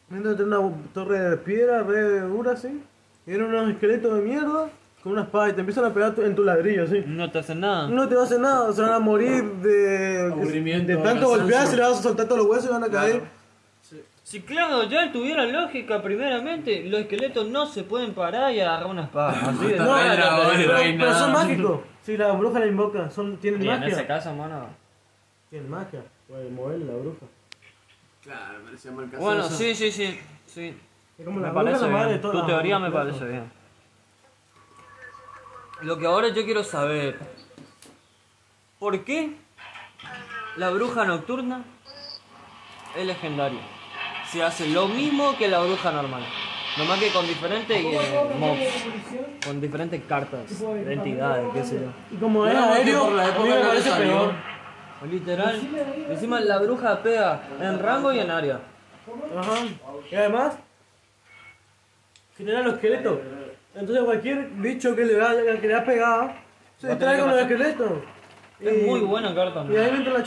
mientras 0.08 0.40
una 0.40 0.72
torre 0.94 1.18
de 1.18 1.36
piedra, 1.36 1.82
re 1.82 2.20
dura 2.20 2.52
así, 2.52 2.82
y 3.26 3.30
eran 3.30 3.48
unos 3.48 3.72
esqueletos 3.72 4.14
de 4.14 4.22
mierda 4.22 4.70
con 5.02 5.12
una 5.12 5.22
espada 5.22 5.48
y 5.48 5.52
te 5.54 5.60
empiezan 5.60 5.84
a 5.86 5.94
pegar 5.94 6.14
tu- 6.14 6.22
en 6.22 6.34
tu 6.34 6.44
ladrillo 6.44 6.84
así. 6.84 7.02
No 7.06 7.30
te 7.30 7.38
hacen 7.38 7.60
nada. 7.60 7.88
No 7.88 8.06
te 8.08 8.14
va 8.14 8.22
a 8.22 8.24
hacer 8.24 8.40
nada, 8.40 8.72
se 8.72 8.82
van 8.82 8.92
a 8.92 8.98
morir 8.98 9.42
de, 9.44 10.30
Aburrimiento, 10.32 10.86
de 10.88 10.94
tanto 10.96 11.06
cansancio. 11.08 11.28
golpear, 11.38 11.66
se 11.66 11.76
le 11.76 11.82
vas 11.82 11.98
a 11.98 12.02
soltar 12.02 12.26
todos 12.26 12.38
los 12.38 12.46
huesos 12.48 12.66
y 12.68 12.72
van 12.72 12.84
a 12.84 12.88
caer. 12.88 13.22
Si 14.22 14.42
Clash 14.42 14.70
Royale 14.70 15.10
tuviera 15.10 15.44
lógica, 15.44 16.00
primeramente, 16.02 16.84
los 16.84 17.00
esqueletos 17.00 17.48
no 17.48 17.66
se 17.66 17.82
pueden 17.82 18.14
parar 18.14 18.52
y 18.54 18.60
agarrar 18.60 18.86
una 18.86 19.02
espada. 19.04 19.32
Así 19.50 19.66
de 19.66 19.76
No, 19.78 19.94
pero, 19.96 20.36
bueno, 20.36 20.52
pero- 20.56 20.98
pero 20.98 21.14
son 21.14 21.32
mágicos. 21.32 21.80
Si 22.02 22.16
la 22.16 22.32
bruja 22.32 22.60
la 22.60 22.66
invoca, 22.66 23.10
son, 23.10 23.38
tienen 23.38 23.62
Y 23.64 23.68
en 23.68 23.80
magia. 23.80 23.88
ese 23.94 24.06
caso, 24.06 24.32
mano. 24.34 24.66
Tienen 25.48 25.68
magia. 25.68 26.02
Puede 26.28 26.48
moverle 26.50 26.84
la 26.84 26.92
bruja. 26.94 27.26
Claro, 28.22 28.58
me 28.70 28.76
llama 28.78 29.02
el 29.02 29.10
caso. 29.10 29.22
Bueno, 29.22 29.42
sí, 29.48 29.74
sí, 29.74 29.90
sí. 29.90 30.18
sí. 30.46 30.76
Es 31.18 31.24
como 31.24 31.40
Me 31.40 31.46
la 31.46 31.50
bruja 31.52 31.64
parece 31.64 31.82
la 31.86 31.88
madre 31.90 32.04
de 32.04 32.08
bien. 32.10 32.20
todas 32.20 32.32
Tu 32.34 32.38
las- 32.38 32.46
teoría 32.46 32.78
me 32.78 32.90
parece 32.90 33.24
bien. 33.24 33.59
Lo 35.82 35.98
que 35.98 36.06
ahora 36.06 36.28
yo 36.28 36.44
quiero 36.44 36.62
saber. 36.62 37.18
¿Por 38.78 39.04
qué 39.04 39.34
la 40.56 40.70
bruja 40.70 41.04
nocturna 41.04 41.64
es 42.96 43.06
legendaria? 43.06 43.60
Se 44.30 44.42
hace 44.42 44.68
lo 44.68 44.88
mismo 44.88 45.36
que 45.36 45.48
la 45.48 45.60
bruja 45.60 45.90
normal. 45.92 46.22
Nomás 46.78 47.00
que 47.00 47.08
con 47.10 47.26
diferentes 47.26 47.76
eh, 47.84 48.34
mobs. 48.38 48.60
Con 49.44 49.60
diferentes 49.60 50.02
cartas 50.04 50.60
de 50.60 50.92
entidades, 50.92 51.48
qué 51.52 51.64
sé 51.64 51.80
yo. 51.80 52.16
Y 52.16 52.20
como 52.20 52.40
porque 52.40 52.56
aéreo, 52.56 53.04
por 53.06 53.12
la 53.14 53.22
a 53.22 53.26
mí 53.26 53.32
época 53.32 53.48
me 53.48 53.60
no 53.62 53.68
parece 53.68 53.90
salió. 53.90 54.06
peor. 54.12 54.34
Literal. 55.10 55.60
Encima 56.10 56.40
la 56.40 56.58
bruja 56.58 57.02
pega 57.02 57.42
en 57.60 57.78
rango 57.78 58.12
y 58.12 58.20
en 58.20 58.30
área. 58.30 58.60
Ajá. 59.36 59.54
Y 60.10 60.14
además, 60.14 60.54
genera 62.36 62.62
los 62.62 62.74
esqueletos. 62.74 63.18
Entonces 63.74 64.04
cualquier 64.04 64.48
bicho 64.50 64.94
que 64.96 65.04
le 65.04 65.16
vaya 65.16 65.60
que 65.60 65.68
le 65.68 65.74
ha 65.74 65.84
pegado, 65.84 66.30
se 66.78 66.86
a 66.88 66.90
distrae 66.90 67.20
con 67.20 67.30
los 67.30 67.40
esqueletos. 67.40 67.92
Es 68.60 68.86
muy 68.86 69.00
buena 69.00 69.34
carta. 69.34 69.64
Y 69.70 69.76
ahí 69.76 69.90
mientras 69.92 70.14
la 70.18 70.24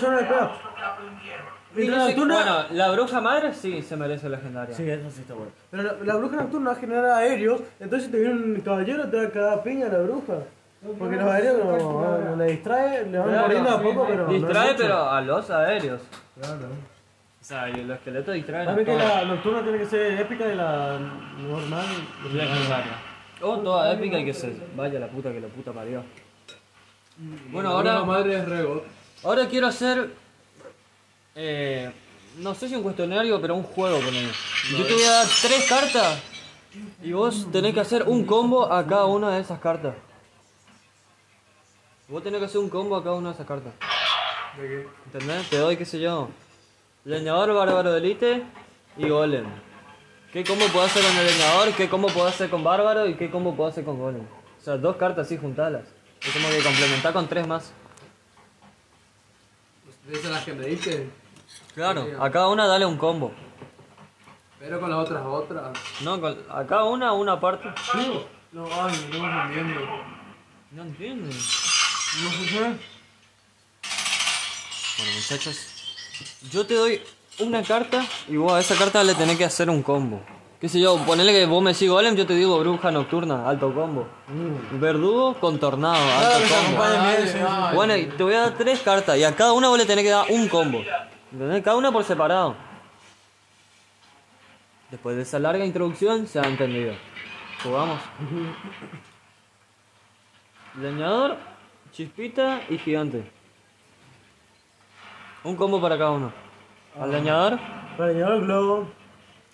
la 1.89 2.05
sé- 2.05 2.09
nocturna... 2.09 2.35
Bueno, 2.35 2.55
la 2.71 2.91
bruja 2.91 3.21
madre 3.21 3.53
sí 3.53 3.81
se 3.81 3.97
merece 3.97 4.29
legendaria. 4.29 4.75
Sí, 4.75 4.87
eso 4.89 5.09
sí 5.09 5.21
está 5.21 5.33
bueno. 5.33 5.51
Pero 5.71 5.83
la, 5.83 5.93
la 6.03 6.15
bruja 6.15 6.35
nocturna 6.37 6.75
genera 6.75 7.17
aéreos, 7.17 7.61
entonces 7.79 8.05
si 8.07 8.11
te 8.11 8.19
viene 8.19 8.33
un 8.35 8.61
caballero 8.61 9.07
te 9.09 9.17
va 9.17 9.23
a 9.23 9.29
cagar 9.29 9.63
piña 9.63 9.87
la 9.87 9.99
bruja. 9.99 10.33
Porque 10.99 11.15
los 11.15 11.25
aéreos 11.25 11.57
no, 11.63 11.77
no- 11.77 12.17
no 12.19 12.35
le 12.35 12.45
distrae, 12.45 13.05
le 13.05 13.17
van 13.17 13.29
Claro, 13.29 13.45
muriendo 13.47 13.69
a 13.69 13.81
poco, 13.81 14.05
pero. 14.07 14.27
Distrae, 14.27 14.73
pero 14.77 15.09
a 15.09 15.21
los 15.21 15.49
aéreos. 15.49 16.01
Claro. 16.39 16.67
O 17.41 17.45
sea, 17.45 17.69
y 17.69 17.83
los 17.83 17.97
esqueletos 17.97 18.33
distraen. 18.35 18.69
A 18.69 18.73
mí 18.73 18.83
que 18.85 18.95
la 18.97 19.25
nocturna 19.25 19.61
tiene 19.63 19.77
que 19.79 19.85
ser 19.85 20.19
épica 20.19 20.45
y 20.47 20.55
la 20.55 20.97
normal. 21.47 21.85
Legendaria. 22.33 22.93
O 23.45 23.57
toda 23.59 23.91
épica 23.93 24.17
y 24.19 24.25
que 24.25 24.33
se 24.33 24.55
vaya 24.75 24.99
la 24.99 25.07
puta 25.07 25.31
que 25.31 25.41
la 25.41 25.49
puta 25.49 25.73
parió. 25.73 26.03
Bueno, 27.51 27.69
ahora, 27.69 27.95
La 27.95 28.03
madre 28.05 28.37
es 28.39 28.45
rego. 28.47 28.83
ahora 29.23 29.47
quiero 29.47 29.67
hacer. 29.67 30.11
Eh, 31.35 31.91
no 32.37 32.55
sé 32.55 32.69
si 32.69 32.75
un 32.75 32.83
cuestionario, 32.83 33.39
pero 33.41 33.55
un 33.55 33.63
juego 33.63 33.97
con 33.97 34.15
él. 34.15 34.31
Yo 34.71 34.85
te 34.85 34.93
voy 34.93 35.03
a 35.03 35.11
dar 35.11 35.27
tres 35.41 35.67
cartas 35.67 36.19
y 37.03 37.11
vos 37.11 37.51
tenés 37.51 37.73
que 37.73 37.81
hacer 37.81 38.03
un 38.03 38.25
combo 38.25 38.71
a 38.71 38.85
cada 38.87 39.05
una 39.05 39.35
de 39.35 39.41
esas 39.41 39.59
cartas. 39.59 39.93
Vos 42.07 42.23
tenés 42.23 42.39
que 42.39 42.45
hacer 42.45 42.61
un 42.61 42.69
combo 42.69 42.95
a 42.95 43.03
cada 43.03 43.15
una 43.15 43.29
de 43.29 43.35
esas 43.35 43.47
cartas. 43.47 43.73
¿Entendés? 45.05 45.49
Te 45.49 45.57
doy, 45.57 45.75
qué 45.77 45.85
sé 45.85 45.99
yo. 45.99 46.29
Leñador, 47.05 47.53
bárbaro 47.53 47.91
de 47.91 47.97
elite 47.99 48.43
y 48.97 49.09
golem. 49.09 49.45
¿Qué 50.33 50.43
combo 50.43 50.65
puedo 50.67 50.85
hacer 50.85 51.03
con 51.03 51.15
el 51.15 51.27
leñador? 51.27 51.73
¿Qué 51.75 51.87
combo 51.87 52.07
puedo 52.07 52.27
hacer 52.27 52.49
con 52.49 52.63
bárbaro? 52.63 53.07
¿Y 53.07 53.15
qué 53.15 53.29
combo 53.29 53.55
puedo 53.55 53.69
hacer 53.69 53.83
con 53.85 53.99
golem? 53.99 54.23
O 54.59 54.63
sea, 54.63 54.77
dos 54.77 54.95
cartas 54.95 55.27
así 55.27 55.37
juntadas. 55.37 55.83
Es 56.21 56.31
como 56.33 56.49
que 56.49 56.59
complementar 56.63 57.13
con 57.13 57.27
tres 57.27 57.45
más. 57.45 57.71
De 60.07 60.17
esas 60.17 60.31
las 60.31 60.43
que 60.43 60.53
me 60.53 60.65
diste. 60.65 61.09
Claro, 61.75 62.07
a 62.19 62.31
cada 62.31 62.47
una 62.47 62.65
dale 62.65 62.85
un 62.85 62.97
combo. 62.97 63.31
Pero 64.59 64.79
con 64.79 64.89
las 64.89 64.99
otras 64.99 65.23
otras. 65.25 65.77
No, 66.01 66.19
con- 66.19 66.43
a 66.49 66.65
cada 66.65 66.85
una 66.85 67.13
una 67.13 67.39
parte. 67.39 67.69
No, 68.51 68.65
ay, 68.71 69.09
no 69.11 69.43
entiendo. 69.43 69.81
No 70.71 70.81
entienden. 70.83 71.29
No 71.29 72.31
sé. 72.31 72.59
Bueno, 74.97 75.13
muchachos, 75.15 75.57
yo 76.51 76.65
te 76.65 76.73
doy 76.75 77.01
una 77.39 77.63
carta 77.63 78.05
y 78.27 78.37
vos 78.37 78.53
a 78.53 78.59
esa 78.59 78.75
carta 78.75 79.03
le 79.03 79.15
tenés 79.15 79.37
que 79.37 79.45
hacer 79.45 79.69
un 79.69 79.81
combo. 79.81 80.21
Qué 80.59 80.69
sé 80.69 80.79
yo, 80.79 80.97
ponele 80.99 81.33
que 81.33 81.45
vos 81.45 81.61
me 81.61 81.73
sigo 81.73 81.95
golem, 81.95 82.15
yo 82.15 82.25
te 82.25 82.35
digo 82.35 82.57
bruja 82.57 82.89
nocturna, 82.89 83.49
alto 83.49 83.73
combo. 83.73 84.07
Verdugo 84.79 85.33
con 85.33 85.59
tornado, 85.59 86.01
alto 86.01 86.55
combo. 86.55 87.75
Bueno, 87.75 87.97
y 87.97 88.05
te 88.05 88.23
voy 88.23 88.33
a 88.35 88.41
dar 88.41 88.53
tres 88.53 88.79
cartas 88.79 89.17
y 89.17 89.25
a 89.25 89.35
cada 89.35 89.51
una 89.51 89.67
vos 89.67 89.77
le 89.77 89.85
tenés 89.85 90.05
que 90.05 90.11
dar 90.11 90.25
un 90.29 90.47
combo. 90.47 90.81
¿Entendés? 91.33 91.63
Cada 91.63 91.75
una 91.75 91.91
por 91.91 92.03
separado. 92.05 92.55
Después 94.89 95.15
de 95.15 95.23
esa 95.23 95.39
larga 95.39 95.65
introducción 95.65 96.27
se 96.27 96.39
ha 96.39 96.43
entendido. 96.43 96.93
Jugamos. 97.63 97.99
Leñador, 100.79 101.37
chispita 101.91 102.61
y 102.69 102.77
gigante. 102.77 103.29
Un 105.43 105.55
combo 105.55 105.81
para 105.81 105.97
cada 105.97 106.11
uno. 106.11 106.42
Al 106.99 107.11
leñador, 107.11 107.59
Para 107.97 108.11
el 108.11 108.41
globo, 108.45 108.87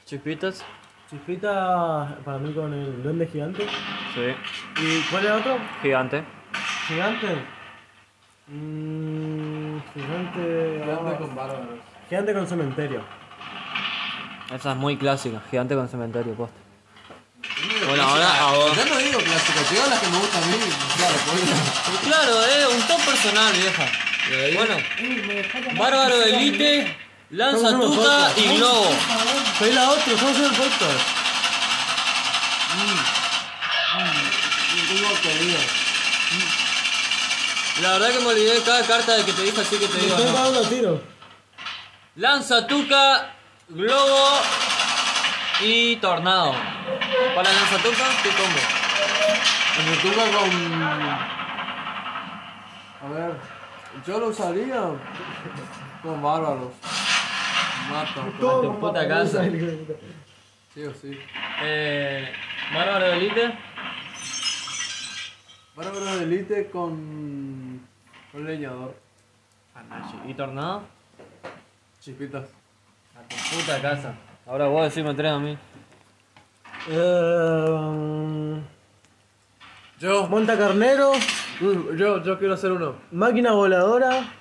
chispitas. 0.06 0.64
chispita 1.10 2.18
para 2.26 2.38
mí 2.38 2.54
con 2.54 2.74
el 2.74 3.02
duende 3.02 3.28
gigante. 3.28 3.66
Sí. 4.14 4.82
¿Y 4.82 5.02
cuál 5.10 5.26
es 5.26 5.32
el 5.32 5.38
otro? 5.38 5.58
Gigante. 5.82 6.24
Gigante. 6.88 7.28
Mm, 8.48 9.78
gigante. 9.94 10.82
Gigante 10.84 11.16
con 11.18 11.36
bárbaros. 11.36 11.80
Gigante 12.10 12.34
con 12.34 12.48
cementerio. 12.48 13.02
Esa 14.54 14.72
es 14.72 14.78
muy 14.78 14.98
clásica, 14.98 15.42
gigante 15.50 15.76
con 15.76 15.88
cementerio, 15.88 16.34
posta. 16.34 16.56
Bueno, 17.88 18.04
ahora 18.04 18.48
a 18.48 18.52
vos. 18.54 18.76
Yo 18.76 18.86
no 18.86 18.98
digo 18.98 19.20
clásico, 19.20 19.60
te 19.68 19.76
digo 19.76 19.88
las 19.90 20.00
que 20.00 20.08
me 20.10 20.18
gustan 20.18 20.44
a 20.44 20.48
mí. 20.48 20.54
Claro, 20.98 21.16
pues. 21.26 22.00
Claro, 22.08 22.34
eh, 22.46 22.76
un 22.76 22.82
top 22.88 23.06
personal, 23.06 23.54
vieja. 23.54 23.86
Bueno, 24.56 24.76
Bárbaro 25.80 26.18
de 26.20 26.30
Elite, 26.36 26.98
Lanza 27.32 27.80
Tuca 27.80 28.32
y 28.38 28.58
Globo. 28.58 28.90
Soy 29.60 29.72
la 29.72 29.92
otra, 29.92 30.14
el 30.14 30.18
podcast. 30.18 31.20
La 37.82 37.92
verdad 37.92 38.10
que 38.10 38.20
me 38.20 38.26
olvidé 38.26 38.56
de 38.56 38.62
cada 38.64 38.82
carta 38.84 39.16
de 39.16 39.26
que 39.26 39.34
te 39.34 39.44
dije 39.44 39.62
así 39.62 39.78
que 39.78 39.88
te 39.88 39.98
digo. 40.00 40.18
Estoy 40.18 40.34
dando 40.34 40.62
tiro. 40.64 41.02
Lanza 42.16 42.66
Tuca, 42.66 43.36
Globo 43.70 44.40
y 45.62 45.98
Tornado. 45.98 46.54
Para 47.36 47.54
Lanza 47.54 47.78
Tuca, 47.78 48.06
¿qué 48.24 48.30
combo? 48.30 48.60
El 49.78 49.98
tuca 50.02 50.24
con. 50.38 50.84
A 53.02 53.14
ver. 53.14 53.40
Yo 54.06 54.20
lo 54.20 54.28
usaría 54.28 54.82
con 56.02 56.22
bárbaros. 56.22 56.74
Mato. 57.90 58.22
A 58.22 58.62
tu 58.62 58.80
puta 58.80 59.08
casa. 59.08 59.44
Sí 60.74 60.84
o 60.84 60.94
sí. 60.94 61.18
Eh, 61.64 62.32
Bárbaro 62.74 63.06
de 63.06 63.14
Elite, 63.18 63.54
Bárbaro 65.76 66.06
de 66.18 66.24
elite 66.24 66.70
con. 66.70 67.82
con 68.32 68.46
leñador. 68.46 68.96
y 70.28 70.34
Tornado. 70.34 70.84
Chispitas. 72.02 72.46
A 73.16 73.22
tu 73.28 73.36
puta 73.58 73.82
casa. 73.82 74.14
Ahora 74.46 74.68
vos 74.68 74.84
decime 74.84 75.14
tres 75.16 75.32
a 75.32 75.40
mí. 75.40 75.58
Eh, 76.90 78.62
Yo. 80.00 80.28
monta 80.28 80.58
carnero, 80.58 81.12
Mm, 81.62 81.98
Yo, 81.98 82.24
yo 82.24 82.40
quiero 82.40 82.54
hacer 82.54 82.72
uno. 82.72 82.96
máquina 83.12 83.52
voladora 83.52 84.32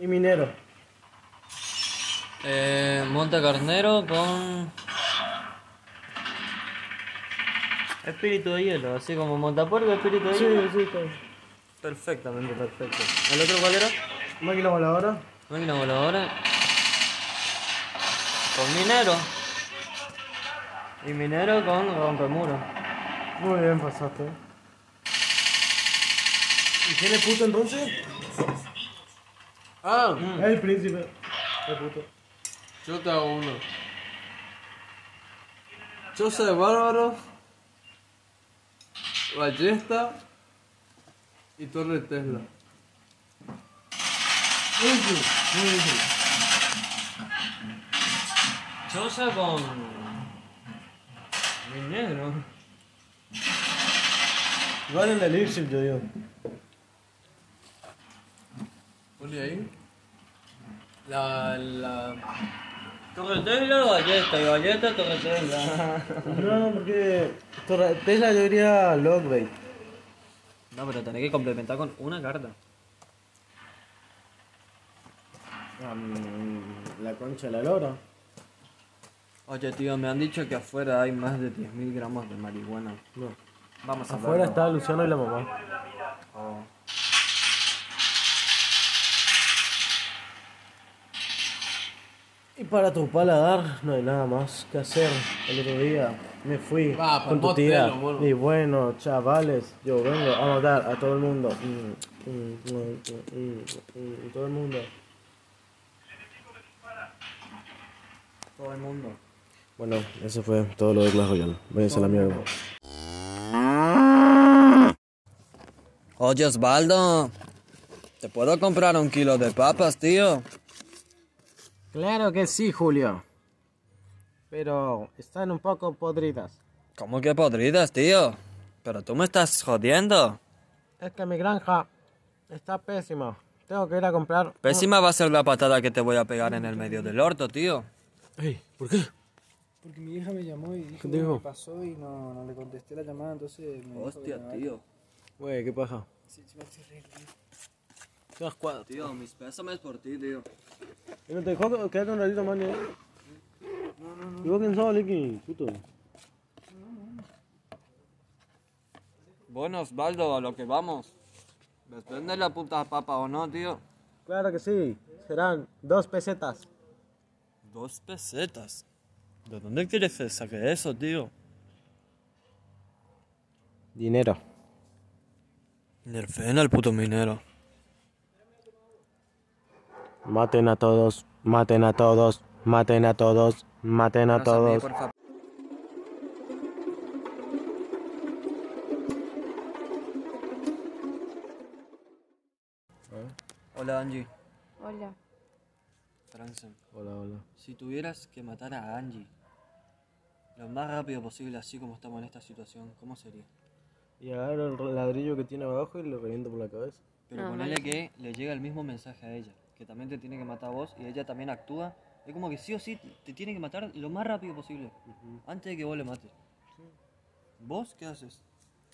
y 0.00 0.06
minero. 0.06 0.48
Eh, 2.46 3.04
Monte 3.10 3.40
Carnero 3.40 4.04
con. 4.06 4.70
Espíritu 8.04 8.50
de 8.52 8.64
hielo, 8.64 8.96
así 8.96 9.14
como 9.14 9.38
Montapuerco, 9.38 9.90
espíritu 9.92 10.28
de 10.28 10.34
Sí, 10.34 10.44
hielo. 10.44 10.70
sí, 10.72 10.80
está. 10.82 10.98
Perfectamente, 11.80 12.52
perfecto. 12.54 12.98
¿El 13.32 13.40
otro 13.40 13.56
cuál 13.60 13.74
era? 13.74 13.86
Máquina 14.42 14.68
voladora. 14.68 15.18
Máquina 15.48 15.72
voladora. 15.74 16.28
Con 18.56 18.74
minero. 18.74 19.14
Y 21.06 21.12
minero 21.12 21.64
con 21.64 21.94
rompemuro. 21.96 22.58
Muy 23.40 23.60
bien, 23.60 23.80
pasaste. 23.80 24.24
¿Y 26.90 26.94
quién 26.94 27.14
es 27.14 27.24
puto 27.24 27.44
entonces? 27.46 27.90
Ah, 29.82 30.14
El 30.42 30.60
príncipe. 30.60 31.06
El 31.68 31.76
puto. 31.76 32.04
Yo 32.86 33.00
te 33.00 33.10
hago 33.10 33.36
uno. 33.36 33.52
Choza 36.14 36.44
de 36.44 36.52
bárbaros. 36.52 37.14
Ballesta. 39.36 40.12
Y 41.58 41.66
torre 41.66 42.00
Tesla. 42.00 42.40
Choza 48.92 49.30
con. 49.30 49.62
Minero. 51.74 52.34
Igual 54.90 55.08
el 55.08 55.22
elixir, 55.22 55.68
yo 55.68 55.80
digo. 55.80 56.00
Ponle 59.18 59.42
ahí. 59.42 59.70
La. 61.08 61.56
la. 61.56 62.73
Torre 63.14 63.40
Tesla, 63.42 63.84
ballesta. 63.84 64.40
Y 64.40 64.44
ballesta, 64.44 64.96
torre 64.96 65.16
Tesla. 65.16 66.02
No, 66.36 66.70
porque 66.72 67.30
Torre- 67.66 67.94
Tesla 68.04 68.32
yo 68.32 68.40
diría 68.42 68.96
Lockbait. 68.96 69.48
No, 70.76 70.86
pero 70.86 71.02
tenés 71.02 71.22
que 71.22 71.30
complementar 71.30 71.76
con 71.76 71.92
una 71.98 72.20
carta. 72.20 72.48
la 77.02 77.12
concha 77.14 77.46
de 77.48 77.52
la 77.52 77.62
lora. 77.62 77.94
Oye, 79.46 79.70
tío, 79.72 79.96
me 79.98 80.08
han 80.08 80.18
dicho 80.18 80.48
que 80.48 80.54
afuera 80.54 81.02
hay 81.02 81.12
más 81.12 81.38
de 81.38 81.50
10.000 81.50 81.94
gramos 81.94 82.28
de 82.30 82.36
marihuana. 82.36 82.94
No. 83.16 83.28
Vamos 83.84 84.10
a 84.10 84.14
Afuera 84.14 84.32
verlo. 84.38 84.44
está 84.50 84.68
Luciano 84.70 85.04
y 85.04 85.08
la 85.08 85.16
mamá. 85.16 85.46
Oh. 86.34 86.62
Para 92.74 92.92
tu 92.92 93.06
paladar 93.06 93.78
no 93.84 93.94
hay 93.94 94.02
nada 94.02 94.26
más 94.26 94.66
que 94.72 94.78
hacer. 94.78 95.08
El 95.48 95.60
otro 95.60 95.78
día 95.78 96.12
me 96.42 96.58
fui 96.58 96.92
Va, 96.92 97.24
con 97.24 97.40
tu 97.40 97.54
tía. 97.54 97.94
Y 98.20 98.32
bueno, 98.32 98.96
chavales, 98.98 99.76
yo 99.84 100.02
vengo 100.02 100.34
a 100.34 100.56
matar 100.56 100.90
a 100.90 100.98
todo 100.98 101.12
el 101.12 101.20
mundo. 101.20 101.50
Mm, 101.50 101.92
todo 104.32 104.46
el 104.46 104.52
mundo. 104.52 104.78
Todo 108.56 108.72
el 108.72 108.80
mundo. 108.80 109.08
Bueno, 109.78 109.96
eso 110.24 110.42
fue 110.42 110.64
todo 110.76 110.94
lo 110.94 111.04
de 111.04 111.12
Clash 111.12 111.28
Royale. 111.28 111.56
Váyanse 111.70 111.98
a 111.98 112.00
la 112.00 112.08
mierda. 112.08 112.34
Oye, 116.18 116.44
Osvaldo, 116.44 117.30
¿te 118.20 118.28
puedo 118.28 118.58
comprar 118.58 118.96
un 118.96 119.10
kilo 119.10 119.38
de 119.38 119.52
papas, 119.52 119.96
tío? 119.96 120.42
Claro 121.94 122.32
que 122.32 122.48
sí, 122.48 122.72
Julio. 122.72 123.22
Pero 124.50 125.10
están 125.16 125.52
un 125.52 125.60
poco 125.60 125.92
podridas. 125.92 126.50
¿Cómo 126.96 127.20
que 127.20 127.36
podridas, 127.36 127.92
tío? 127.92 128.34
Pero 128.82 129.02
tú 129.02 129.14
me 129.14 129.26
estás 129.26 129.62
jodiendo. 129.62 130.40
Es 131.00 131.12
que 131.12 131.24
mi 131.24 131.36
granja 131.36 131.86
está 132.48 132.78
pésima. 132.78 133.38
Tengo 133.68 133.88
que 133.88 133.96
ir 133.96 134.04
a 134.04 134.10
comprar. 134.10 134.52
Pésima 134.54 134.98
va 134.98 135.10
a 135.10 135.12
ser 135.12 135.30
la 135.30 135.44
patada 135.44 135.80
que 135.80 135.92
te 135.92 136.00
voy 136.00 136.16
a 136.16 136.24
pegar 136.24 136.52
en 136.54 136.64
el 136.64 136.74
medio 136.74 137.00
del 137.00 137.20
orto, 137.20 137.46
tío. 137.46 137.84
Ey, 138.38 138.60
¿por 138.76 138.88
qué? 138.88 138.98
Porque 139.80 140.00
mi 140.00 140.16
hija 140.16 140.32
me 140.32 140.42
llamó 140.42 140.74
y 140.74 140.80
dijo 140.80 141.02
¿Qué 141.02 141.16
dijo? 141.16 141.38
que 141.38 141.44
pasó 141.44 141.84
y 141.84 141.94
no, 141.94 142.34
no 142.34 142.44
le 142.44 142.54
contesté 142.54 142.96
la 142.96 143.04
llamada, 143.04 143.34
entonces 143.34 143.86
me 143.86 143.94
dijo 143.94 144.02
Hostia, 144.02 144.38
que 144.38 144.42
me 144.42 144.56
tío. 144.56 144.80
Güey, 145.38 145.64
¿qué 145.64 145.72
pasa? 145.72 146.04
Sí, 146.26 146.42
sí, 146.44 146.56
me 146.58 146.64
estoy 146.64 146.82
riendo. 146.90 147.08
Tío, 148.88 149.12
mis 149.14 149.32
pésames 149.32 149.78
por 149.78 149.98
ti, 149.98 150.18
tío. 150.18 150.42
¿Y 151.28 151.34
no 151.34 151.42
te 151.42 151.50
dejó 151.50 151.88
quedarte 151.88 152.12
un 152.12 152.18
ratito 152.18 152.44
más, 152.44 152.56
¿no? 152.56 152.66
No, 152.66 154.16
no, 154.16 154.30
no. 154.30 154.44
¿Y 154.44 154.48
vos 154.48 154.60
quién 154.60 154.74
sos, 154.74 154.94
Licky? 154.94 155.40
Puto. 155.46 155.66
Bueno, 159.48 159.80
Osvaldo, 159.80 160.34
a 160.34 160.40
lo 160.40 160.56
que 160.56 160.64
vamos. 160.64 161.14
¿Les 161.90 162.04
vende 162.08 162.36
la 162.36 162.50
puta 162.50 162.84
papa 162.84 163.16
o 163.18 163.28
no, 163.28 163.48
tío? 163.48 163.78
Claro 164.26 164.50
que 164.50 164.58
sí. 164.58 164.96
Serán 165.28 165.68
dos 165.80 166.08
pesetas. 166.08 166.68
Dos 167.72 168.00
pesetas. 168.00 168.84
¿De 169.48 169.60
dónde 169.60 169.86
quieres 169.86 170.16
que 170.16 170.28
saque 170.28 170.72
eso, 170.72 170.94
tío? 170.94 171.30
Dinero. 173.94 174.36
Nerfeen 176.04 176.58
al 176.58 176.68
puto 176.68 176.90
minero. 176.90 177.40
Maten 180.26 180.68
a 180.68 180.76
todos, 180.76 181.26
maten 181.42 181.84
a 181.84 181.92
todos, 181.92 182.40
maten 182.64 183.04
a 183.04 183.14
todos, 183.14 183.66
maten 183.82 184.30
a 184.30 184.42
todos. 184.42 184.82
Hola, 193.76 194.00
Angie. 194.00 194.26
Hola. 194.82 195.12
Franzen. 196.30 196.74
Hola, 196.92 197.16
hola. 197.16 197.44
Si 197.56 197.74
tuvieras 197.74 198.26
que 198.28 198.42
matar 198.42 198.74
a 198.74 198.96
Angie 198.96 199.26
lo 200.56 200.68
más 200.68 200.88
rápido 200.88 201.20
posible, 201.20 201.58
así 201.58 201.78
como 201.78 201.94
estamos 201.94 202.20
en 202.20 202.26
esta 202.26 202.40
situación, 202.40 202.92
¿cómo 203.00 203.16
sería? 203.16 203.44
Y 204.20 204.30
agarro 204.30 204.88
el 204.88 204.94
ladrillo 204.94 205.36
que 205.36 205.44
tiene 205.44 205.64
abajo 205.64 205.98
y 205.98 206.04
lo 206.08 206.20
reviento 206.20 206.48
por 206.50 206.60
la 206.60 206.68
cabeza. 206.68 207.00
Pero 207.28 207.46
Ah, 207.46 207.50
ponele 207.50 207.74
que 207.76 208.12
le 208.18 208.32
llega 208.32 208.52
el 208.52 208.60
mismo 208.60 208.84
mensaje 208.84 209.26
a 209.26 209.34
ella, 209.34 209.52
que 209.78 209.84
también 209.86 210.08
te 210.08 210.18
tiene 210.18 210.38
que 210.38 210.44
matar 210.44 210.70
a 210.70 210.72
vos 210.72 210.94
y 210.98 211.06
ella 211.06 211.24
también 211.24 211.50
actúa. 211.50 211.94
Es 212.26 212.32
como 212.32 212.48
que 212.48 212.56
sí 212.56 212.72
o 212.74 212.78
sí 212.78 212.98
te 213.24 213.32
tiene 213.34 213.52
que 213.52 213.58
matar 213.60 213.90
lo 213.94 214.08
más 214.08 214.26
rápido 214.26 214.54
posible, 214.54 214.90
antes 215.46 215.70
de 215.72 215.76
que 215.76 215.84
vos 215.84 215.96
le 215.96 216.04
mates. 216.04 216.30
¿Vos 217.60 217.94
qué 217.98 218.06
haces? 218.06 218.40